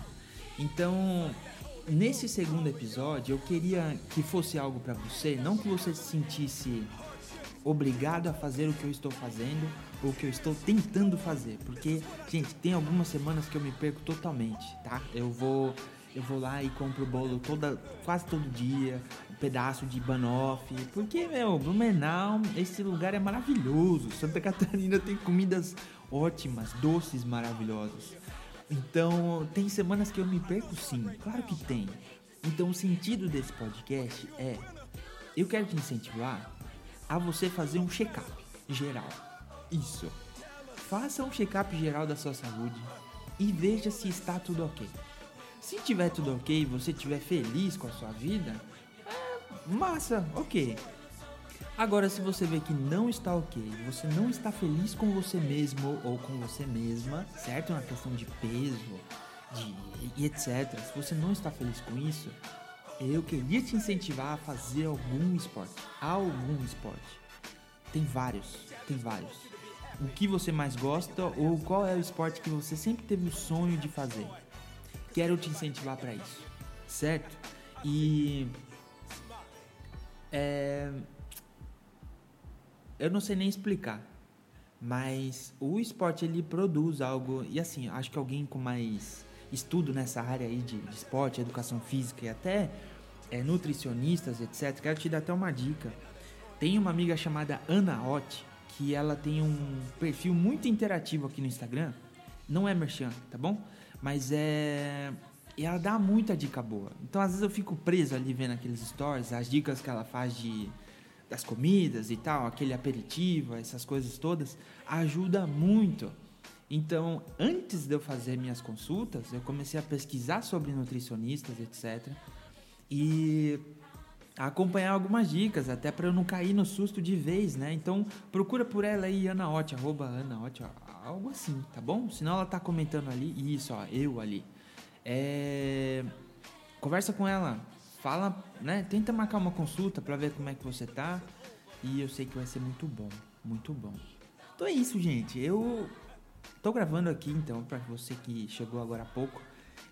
Então, 0.57 1.29
nesse 1.87 2.27
segundo 2.29 2.67
episódio, 2.67 3.35
eu 3.35 3.39
queria 3.39 3.97
que 4.11 4.23
fosse 4.23 4.57
algo 4.57 4.79
para 4.79 4.93
você, 4.93 5.35
não 5.35 5.57
que 5.57 5.67
você 5.67 5.93
se 5.93 6.03
sentisse 6.03 6.83
obrigado 7.63 8.27
a 8.27 8.33
fazer 8.33 8.67
o 8.67 8.73
que 8.73 8.83
eu 8.83 8.91
estou 8.91 9.11
fazendo 9.11 9.69
ou 10.03 10.09
o 10.09 10.13
que 10.13 10.25
eu 10.25 10.29
estou 10.29 10.53
tentando 10.65 11.17
fazer, 11.17 11.57
porque 11.65 12.01
gente, 12.29 12.53
tem 12.55 12.73
algumas 12.73 13.07
semanas 13.07 13.47
que 13.47 13.55
eu 13.55 13.61
me 13.61 13.71
perco 13.71 14.01
totalmente, 14.01 14.65
tá? 14.83 15.01
Eu 15.13 15.31
vou 15.31 15.73
eu 16.15 16.21
vou 16.21 16.39
lá 16.39 16.61
e 16.61 16.69
compro 16.69 17.05
bolo 17.07 17.39
toda, 17.39 17.75
quase 18.05 18.25
todo 18.25 18.47
dia, 18.51 19.01
pedaço 19.43 19.85
de 19.85 19.99
banoff, 19.99 20.63
porque, 20.93 21.27
meu, 21.27 21.59
Blumenau, 21.59 22.41
esse 22.55 22.81
lugar 22.81 23.13
é 23.13 23.19
maravilhoso. 23.19 24.09
Santa 24.11 24.39
Catarina 24.39 24.97
tem 24.97 25.17
comidas 25.17 25.75
ótimas, 26.09 26.71
doces 26.81 27.25
maravilhosos. 27.25 28.15
Então, 28.71 29.45
tem 29.53 29.67
semanas 29.67 30.13
que 30.13 30.21
eu 30.21 30.25
me 30.25 30.39
perco 30.39 30.73
sim, 30.77 31.03
claro 31.21 31.43
que 31.43 31.61
tem. 31.65 31.89
Então, 32.41 32.69
o 32.69 32.73
sentido 32.73 33.27
desse 33.27 33.51
podcast 33.51 34.29
é: 34.37 34.57
eu 35.35 35.45
quero 35.45 35.65
te 35.65 35.75
incentivar 35.75 36.49
a 37.09 37.17
você 37.17 37.49
fazer 37.49 37.79
um 37.79 37.89
check-up 37.89 38.31
geral. 38.69 39.09
Isso. 39.69 40.09
Faça 40.87 41.21
um 41.21 41.29
check-up 41.29 41.77
geral 41.77 42.07
da 42.07 42.15
sua 42.15 42.33
saúde 42.33 42.79
e 43.37 43.51
veja 43.51 43.91
se 43.91 44.07
está 44.07 44.39
tudo 44.39 44.63
ok. 44.63 44.87
Se 45.59 45.81
tiver 45.81 46.09
tudo 46.11 46.33
ok, 46.33 46.65
você 46.65 46.91
estiver 46.91 47.19
feliz 47.19 47.75
com 47.75 47.87
a 47.87 47.91
sua 47.91 48.11
vida, 48.11 48.55
massa, 49.67 50.27
ok. 50.35 50.77
Agora, 51.77 52.09
se 52.09 52.21
você 52.21 52.45
vê 52.45 52.59
que 52.59 52.73
não 52.73 53.09
está 53.09 53.35
ok, 53.35 53.61
você 53.85 54.07
não 54.07 54.29
está 54.29 54.51
feliz 54.51 54.93
com 54.93 55.09
você 55.11 55.37
mesmo 55.37 55.99
ou 56.03 56.17
com 56.19 56.37
você 56.37 56.65
mesma, 56.65 57.25
certo? 57.35 57.73
Na 57.73 57.81
questão 57.81 58.13
de 58.13 58.25
peso, 58.25 58.99
de 59.53 59.75
e 60.15 60.25
etc. 60.25 60.77
Se 60.79 60.95
você 60.95 61.15
não 61.15 61.31
está 61.31 61.49
feliz 61.49 61.81
com 61.81 61.97
isso, 61.97 62.29
eu 62.99 63.23
queria 63.23 63.61
te 63.61 63.75
incentivar 63.75 64.33
a 64.33 64.37
fazer 64.37 64.85
algum 64.85 65.35
esporte. 65.35 65.81
Algum 65.99 66.63
esporte. 66.63 67.19
Tem 67.91 68.03
vários, 68.03 68.57
tem 68.87 68.97
vários. 68.97 69.37
O 69.99 70.07
que 70.07 70.27
você 70.27 70.51
mais 70.51 70.75
gosta 70.75 71.23
ou 71.37 71.57
qual 71.59 71.85
é 71.85 71.95
o 71.95 71.99
esporte 71.99 72.41
que 72.41 72.49
você 72.49 72.75
sempre 72.75 73.05
teve 73.05 73.27
o 73.27 73.31
sonho 73.31 73.77
de 73.77 73.87
fazer? 73.87 74.27
quero 75.13 75.37
te 75.37 75.49
incentivar 75.49 75.95
para 75.95 76.13
isso, 76.13 76.41
certo? 76.87 77.37
E 77.85 78.47
é, 80.33 80.91
eu 82.97 83.11
não 83.11 83.21
sei 83.21 83.35
nem 83.35 83.47
explicar, 83.47 84.01
mas 84.81 85.53
o 85.59 85.79
esporte 85.79 86.25
ele 86.25 86.41
produz 86.41 87.01
algo 87.01 87.45
e 87.49 87.59
assim 87.59 87.87
acho 87.87 88.09
que 88.09 88.17
alguém 88.17 88.43
com 88.45 88.57
mais 88.57 89.25
estudo 89.51 89.93
nessa 89.93 90.21
área 90.21 90.47
aí 90.47 90.57
de, 90.57 90.79
de 90.79 90.95
esporte, 90.95 91.39
educação 91.39 91.79
física 91.79 92.25
e 92.25 92.29
até 92.29 92.71
é, 93.29 93.43
nutricionistas, 93.43 94.41
etc. 94.41 94.81
Quero 94.81 94.99
te 94.99 95.07
dar 95.07 95.19
até 95.19 95.31
uma 95.31 95.51
dica. 95.51 95.93
Tem 96.59 96.77
uma 96.77 96.89
amiga 96.89 97.15
chamada 97.15 97.61
Ana 97.67 98.01
Ott 98.07 98.43
que 98.69 98.95
ela 98.95 99.15
tem 99.15 99.41
um 99.41 99.79
perfil 99.99 100.33
muito 100.33 100.67
interativo 100.67 101.27
aqui 101.27 101.41
no 101.41 101.47
Instagram. 101.47 101.93
Não 102.49 102.67
é 102.67 102.73
merchan, 102.73 103.11
tá 103.29 103.37
bom? 103.37 103.61
Mas 104.01 104.31
é. 104.31 105.13
E 105.55 105.65
ela 105.65 105.77
dá 105.77 105.99
muita 105.99 106.35
dica 106.35 106.61
boa. 106.61 106.91
Então, 107.03 107.21
às 107.21 107.31
vezes, 107.31 107.43
eu 107.43 107.49
fico 107.49 107.75
preso 107.75 108.15
ali 108.15 108.33
vendo 108.33 108.51
aqueles 108.51 108.79
stories, 108.79 109.31
as 109.31 109.49
dicas 109.49 109.81
que 109.81 109.89
ela 109.89 110.03
faz 110.03 110.35
de 110.35 110.69
das 111.29 111.43
comidas 111.43 112.11
e 112.11 112.15
tal, 112.15 112.45
aquele 112.45 112.73
aperitivo, 112.73 113.55
essas 113.55 113.83
coisas 113.83 114.19
todas, 114.19 114.55
ajuda 114.85 115.47
muito. 115.47 116.11
Então, 116.69 117.23
antes 117.39 117.87
de 117.87 117.95
eu 117.95 117.99
fazer 117.99 118.37
minhas 118.37 118.61
consultas, 118.61 119.33
eu 119.33 119.41
comecei 119.41 119.79
a 119.79 119.83
pesquisar 119.83 120.43
sobre 120.43 120.71
nutricionistas, 120.71 121.59
etc. 121.59 122.07
E 122.89 123.59
acompanhar 124.37 124.91
algumas 124.91 125.29
dicas, 125.29 125.69
até 125.69 125.91
para 125.91 126.07
eu 126.07 126.13
não 126.13 126.23
cair 126.23 126.53
no 126.53 126.65
susto 126.65 127.01
de 127.01 127.15
vez, 127.15 127.55
né? 127.55 127.73
Então, 127.73 128.05
procura 128.31 128.63
por 128.63 128.83
ela 128.83 129.07
aí, 129.07 129.27
Ana 129.27 129.45
arroba 129.45 130.05
Ana 130.05 130.39
algo 131.03 131.29
assim, 131.29 131.63
tá 131.73 131.81
bom? 131.81 132.09
Senão 132.09 132.33
ela 132.33 132.45
tá 132.45 132.59
comentando 132.59 133.09
ali, 133.09 133.53
isso, 133.53 133.73
ó, 133.73 133.85
eu 133.91 134.19
ali. 134.19 134.43
É... 135.05 136.03
Conversa 136.79 137.13
com 137.13 137.27
ela, 137.27 137.59
fala, 138.01 138.43
né? 138.59 138.85
Tenta 138.89 139.13
marcar 139.13 139.37
uma 139.37 139.51
consulta 139.51 140.01
para 140.01 140.15
ver 140.15 140.31
como 140.31 140.49
é 140.49 140.53
que 140.53 140.63
você 140.63 140.85
tá. 140.85 141.21
E 141.83 142.01
eu 142.01 142.09
sei 142.09 142.25
que 142.25 142.35
vai 142.35 142.45
ser 142.45 142.59
muito 142.59 142.85
bom, 142.85 143.09
muito 143.43 143.73
bom. 143.73 143.93
Então 144.55 144.67
é 144.67 144.71
isso, 144.71 144.99
gente. 144.99 145.39
Eu 145.39 145.89
tô 146.61 146.71
gravando 146.71 147.09
aqui 147.09 147.31
então 147.31 147.63
para 147.63 147.77
você 147.79 148.13
que 148.15 148.47
chegou 148.47 148.81
agora 148.81 149.03
há 149.03 149.05
pouco 149.05 149.41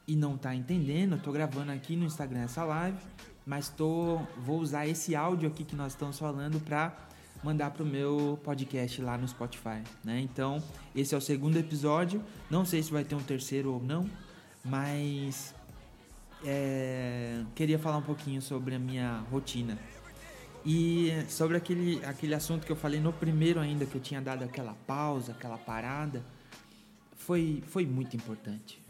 e 0.07 0.15
não 0.15 0.37
tá 0.37 0.53
entendendo, 0.55 1.13
eu 1.13 1.21
tô 1.21 1.31
gravando 1.31 1.71
aqui 1.71 1.95
no 1.95 2.05
Instagram 2.05 2.41
essa 2.41 2.63
live, 2.63 2.97
mas 3.45 3.69
tô 3.69 4.19
vou 4.37 4.59
usar 4.59 4.87
esse 4.87 5.15
áudio 5.15 5.49
aqui 5.49 5.63
que 5.63 5.75
nós 5.75 5.93
estamos 5.93 6.17
falando 6.17 6.59
para 6.59 6.95
mandar 7.43 7.71
pro 7.71 7.85
meu 7.85 8.39
podcast 8.43 9.01
lá 9.01 9.17
no 9.17 9.27
Spotify, 9.27 9.81
né? 10.03 10.19
Então, 10.19 10.61
esse 10.95 11.15
é 11.15 11.17
o 11.17 11.21
segundo 11.21 11.57
episódio. 11.57 12.23
Não 12.49 12.65
sei 12.65 12.83
se 12.83 12.91
vai 12.91 13.03
ter 13.03 13.15
um 13.15 13.23
terceiro 13.23 13.73
ou 13.73 13.81
não, 13.81 14.07
mas 14.63 15.55
é, 16.43 17.43
queria 17.55 17.79
falar 17.79 17.97
um 17.97 18.03
pouquinho 18.03 18.41
sobre 18.41 18.75
a 18.75 18.79
minha 18.79 19.19
rotina. 19.31 19.77
E 20.65 21.09
sobre 21.27 21.57
aquele, 21.57 22.03
aquele 22.05 22.35
assunto 22.35 22.65
que 22.65 22.71
eu 22.71 22.75
falei 22.75 22.99
no 22.99 23.11
primeiro 23.11 23.59
ainda, 23.59 23.85
que 23.85 23.95
eu 23.95 24.01
tinha 24.01 24.21
dado 24.21 24.43
aquela 24.43 24.73
pausa, 24.85 25.31
aquela 25.31 25.57
parada, 25.57 26.23
foi, 27.15 27.63
foi 27.65 27.85
muito 27.85 28.15
importante. 28.15 28.81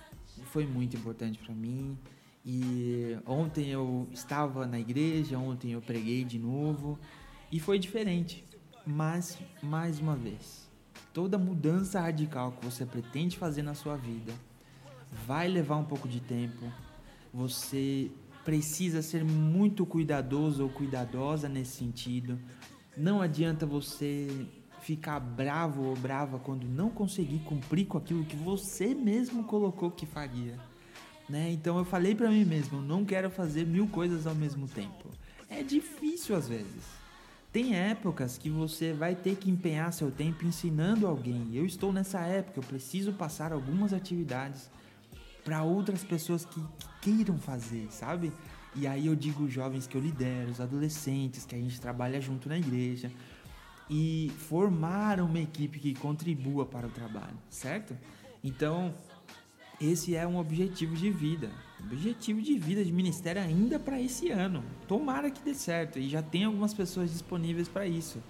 Foi 0.45 0.65
muito 0.65 0.97
importante 0.97 1.39
para 1.39 1.53
mim. 1.53 1.97
E 2.45 3.17
ontem 3.25 3.69
eu 3.69 4.07
estava 4.11 4.65
na 4.65 4.79
igreja, 4.79 5.37
ontem 5.37 5.71
eu 5.71 5.81
preguei 5.81 6.25
de 6.25 6.37
novo. 6.37 6.99
E 7.51 7.59
foi 7.59 7.79
diferente. 7.79 8.43
Mas, 8.85 9.37
mais 9.61 9.99
uma 9.99 10.15
vez, 10.15 10.67
toda 11.13 11.37
mudança 11.37 12.01
radical 12.01 12.51
que 12.51 12.65
você 12.65 12.85
pretende 12.85 13.37
fazer 13.37 13.61
na 13.61 13.75
sua 13.75 13.95
vida 13.95 14.33
vai 15.27 15.47
levar 15.47 15.77
um 15.77 15.83
pouco 15.83 16.07
de 16.07 16.19
tempo. 16.19 16.71
Você 17.33 18.11
precisa 18.43 19.01
ser 19.01 19.23
muito 19.23 19.85
cuidadoso 19.85 20.63
ou 20.63 20.69
cuidadosa 20.69 21.47
nesse 21.47 21.77
sentido. 21.77 22.39
Não 22.97 23.21
adianta 23.21 23.65
você 23.65 24.47
ficar 24.81 25.19
bravo 25.19 25.83
ou 25.83 25.95
brava 25.95 26.39
quando 26.39 26.67
não 26.67 26.89
conseguir 26.89 27.39
cumprir 27.39 27.85
com 27.85 27.97
aquilo 27.97 28.25
que 28.25 28.35
você 28.35 28.95
mesmo 28.95 29.43
colocou 29.43 29.91
que 29.91 30.05
faria. 30.05 30.57
Né? 31.29 31.51
Então 31.51 31.77
eu 31.77 31.85
falei 31.85 32.15
para 32.15 32.29
mim 32.29 32.43
mesmo, 32.43 32.81
não 32.81 33.05
quero 33.05 33.29
fazer 33.29 33.65
mil 33.65 33.87
coisas 33.87 34.25
ao 34.27 34.35
mesmo 34.35 34.67
tempo. 34.67 35.09
É 35.49 35.63
difícil 35.63 36.35
às 36.35 36.47
vezes 36.47 36.83
Tem 37.51 37.75
épocas 37.75 38.37
que 38.37 38.49
você 38.49 38.93
vai 38.93 39.15
ter 39.15 39.35
que 39.35 39.51
empenhar 39.51 39.93
seu 39.93 40.09
tempo 40.09 40.45
ensinando 40.45 41.05
alguém. 41.05 41.49
Eu 41.53 41.65
estou 41.65 41.93
nessa 41.93 42.21
época, 42.21 42.59
eu 42.59 42.63
preciso 42.63 43.13
passar 43.13 43.53
algumas 43.53 43.93
atividades 43.93 44.69
para 45.43 45.63
outras 45.63 46.03
pessoas 46.03 46.45
que, 46.45 46.61
que, 46.61 46.87
queiram 47.01 47.37
fazer, 47.37 47.87
sabe? 47.91 48.31
E 48.75 48.87
aí 48.87 49.07
eu 49.07 49.15
digo 49.15 49.43
os 49.43 49.51
jovens 49.51 49.87
que 49.87 49.97
eu 49.97 50.01
lidero, 50.01 50.51
os 50.51 50.61
adolescentes, 50.61 51.45
que 51.45 51.55
a 51.55 51.57
gente 51.57 51.79
trabalha 51.79 52.21
junto 52.21 52.47
na 52.47 52.57
igreja 52.57 53.11
e 53.89 54.31
formar 54.37 55.19
uma 55.19 55.39
equipe 55.39 55.79
que 55.79 55.93
contribua 55.95 56.65
para 56.65 56.87
o 56.87 56.89
trabalho, 56.89 57.37
certo? 57.49 57.97
Então, 58.43 58.93
esse 59.79 60.15
é 60.15 60.25
um 60.25 60.37
objetivo 60.37 60.95
de 60.95 61.09
vida. 61.09 61.51
Objetivo 61.79 62.41
de 62.41 62.57
vida 62.57 62.85
de 62.85 62.91
ministério 62.91 63.41
ainda 63.41 63.79
para 63.79 63.99
esse 63.99 64.29
ano. 64.29 64.63
Tomara 64.87 65.31
que 65.31 65.41
dê 65.41 65.53
certo. 65.55 65.97
E 65.97 66.07
já 66.07 66.21
tem 66.21 66.43
algumas 66.43 66.73
pessoas 66.73 67.11
disponíveis 67.11 67.67
para 67.67 67.87
isso. 67.87 68.21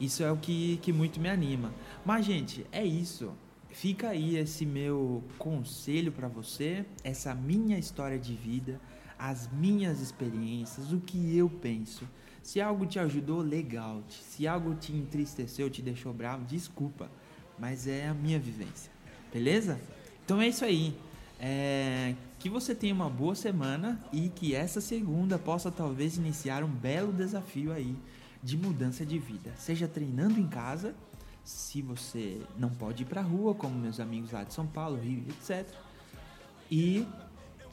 Isso 0.00 0.22
é 0.24 0.32
o 0.32 0.36
que, 0.36 0.78
que 0.82 0.92
muito 0.92 1.20
me 1.20 1.28
anima. 1.28 1.72
Mas, 2.04 2.26
gente, 2.26 2.66
é 2.72 2.84
isso. 2.84 3.32
Fica 3.72 4.10
aí 4.10 4.36
esse 4.36 4.66
meu 4.66 5.24
conselho 5.38 6.12
para 6.12 6.28
você, 6.28 6.84
essa 7.02 7.34
minha 7.34 7.78
história 7.78 8.18
de 8.18 8.34
vida, 8.34 8.78
as 9.18 9.50
minhas 9.50 10.00
experiências, 10.00 10.92
o 10.92 11.00
que 11.00 11.36
eu 11.36 11.48
penso. 11.48 12.06
Se 12.42 12.60
algo 12.60 12.84
te 12.84 12.98
ajudou, 12.98 13.40
legal. 13.40 14.02
Se 14.08 14.46
algo 14.46 14.74
te 14.74 14.92
entristeceu, 14.92 15.70
te 15.70 15.80
deixou 15.80 16.12
bravo, 16.12 16.44
desculpa. 16.44 17.10
Mas 17.58 17.86
é 17.86 18.08
a 18.08 18.14
minha 18.14 18.38
vivência. 18.38 18.92
Beleza? 19.32 19.80
Então 20.24 20.40
é 20.40 20.48
isso 20.48 20.64
aí. 20.64 20.94
É, 21.40 22.14
que 22.38 22.50
você 22.50 22.74
tenha 22.74 22.94
uma 22.94 23.08
boa 23.08 23.34
semana 23.34 23.98
e 24.12 24.28
que 24.28 24.54
essa 24.54 24.80
segunda 24.80 25.38
possa 25.38 25.70
talvez 25.70 26.16
iniciar 26.18 26.62
um 26.62 26.68
belo 26.68 27.12
desafio 27.12 27.72
aí 27.72 27.96
de 28.42 28.56
mudança 28.56 29.06
de 29.06 29.18
vida. 29.18 29.52
Seja 29.56 29.88
treinando 29.88 30.38
em 30.38 30.46
casa, 30.46 30.94
se 31.44 31.82
você 31.82 32.40
não 32.56 32.70
pode 32.70 33.02
ir 33.02 33.06
para 33.06 33.20
rua, 33.20 33.54
como 33.54 33.74
meus 33.74 33.98
amigos 33.98 34.32
lá 34.32 34.44
de 34.44 34.54
São 34.54 34.66
Paulo, 34.66 34.98
Rio, 34.98 35.24
etc. 35.28 35.66
E 36.70 37.06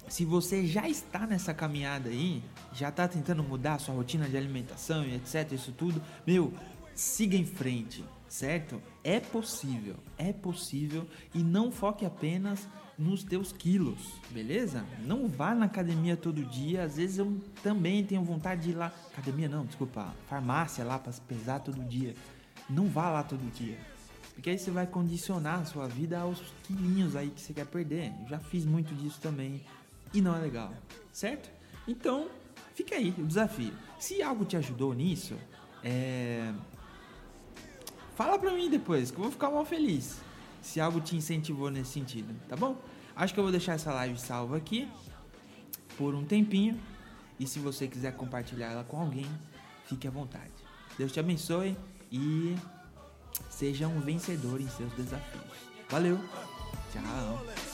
se 0.08 0.25
você 0.25 0.65
já 0.65 0.89
está 0.89 1.27
nessa 1.27 1.53
caminhada 1.53 2.10
aí, 2.10 2.43
já 2.73 2.89
está 2.89 3.08
tentando 3.08 3.43
mudar 3.43 3.75
a 3.75 3.79
sua 3.79 3.93
rotina 3.93 4.27
de 4.27 4.36
alimentação 4.36 5.05
e 5.05 5.15
etc, 5.15 5.51
isso 5.51 5.71
tudo, 5.71 6.01
meu, 6.25 6.53
siga 6.95 7.38
em 7.38 7.45
frente, 7.45 8.03
certo? 8.27 8.82
É 9.03 9.19
possível, 9.19 9.95
é 10.17 10.34
possível 10.34 11.08
e 11.34 11.39
não 11.39 11.71
foque 11.71 12.05
apenas 12.05 12.67
nos 12.97 13.23
teus 13.23 13.53
quilos, 13.53 14.15
beleza? 14.32 14.86
Não 15.05 15.27
vá 15.27 15.55
na 15.55 15.65
academia 15.65 16.17
todo 16.17 16.43
dia, 16.43 16.84
às 16.84 16.97
vezes 16.97 17.19
eu 17.19 17.39
também 17.63 18.03
tenho 18.03 18.23
vontade 18.23 18.63
de 18.63 18.69
ir 18.71 18.73
lá, 18.73 18.91
academia 19.13 19.47
não, 19.47 19.65
desculpa, 19.65 20.13
farmácia 20.27 20.84
lá 20.84 20.99
para 20.99 21.13
pesar 21.25 21.60
todo 21.60 21.82
dia. 21.86 22.13
Não 22.69 22.88
vá 22.88 23.10
lá 23.10 23.23
todo 23.23 23.41
dia. 23.53 23.77
Porque 24.34 24.51
aí 24.51 24.58
você 24.58 24.71
vai 24.71 24.88
condicionar 24.88 25.60
a 25.60 25.65
sua 25.65 25.88
vida 25.88 26.19
aos 26.19 26.39
quilinhos 26.63 27.15
aí 27.15 27.29
que 27.29 27.41
você 27.41 27.53
quer 27.53 27.65
perder. 27.65 28.13
Eu 28.21 28.29
já 28.29 28.39
fiz 28.39 28.63
muito 28.63 28.93
disso 28.95 29.19
também 29.19 29.62
e 30.13 30.21
não 30.21 30.36
é 30.36 30.39
legal, 30.39 30.73
certo? 31.12 31.49
Então, 31.88 32.29
fica 32.73 32.95
aí 32.95 33.13
o 33.17 33.25
desafio. 33.25 33.73
Se 33.99 34.21
algo 34.21 34.45
te 34.45 34.55
ajudou 34.55 34.93
nisso, 34.93 35.36
é... 35.84 36.53
fala 38.15 38.39
pra 38.39 38.53
mim 38.53 38.69
depois, 38.69 39.12
que 39.12 39.17
eu 39.17 39.23
vou 39.23 39.32
ficar 39.32 39.49
mal 39.49 39.65
feliz. 39.65 40.21
Se 40.62 40.79
algo 40.79 41.01
te 41.01 41.15
incentivou 41.15 41.69
nesse 41.69 41.91
sentido, 41.91 42.34
tá 42.47 42.55
bom? 42.55 42.77
Acho 43.15 43.34
que 43.34 43.39
eu 43.39 43.43
vou 43.43 43.51
deixar 43.51 43.73
essa 43.73 43.91
live 43.93 44.17
salva 44.17 44.55
aqui 44.55 44.88
por 45.97 46.15
um 46.15 46.23
tempinho. 46.23 46.79
E 47.38 47.45
se 47.45 47.60
você 47.60 47.88
quiser 47.88 48.15
compartilhar 48.15 48.67
ela 48.67 48.84
com 48.84 49.01
alguém, 49.01 49.27
fique 49.86 50.08
à 50.08 50.12
vontade. 50.12 50.51
Deus 50.97 51.12
te 51.12 51.19
abençoe 51.19 51.75
e 52.12 52.56
seja 53.50 53.88
um 53.88 54.00
vencedor 54.00 54.60
em 54.60 54.67
seus 54.69 54.91
desafios. 54.93 55.43
Valeu! 55.89 56.19
Tchau! 56.91 57.68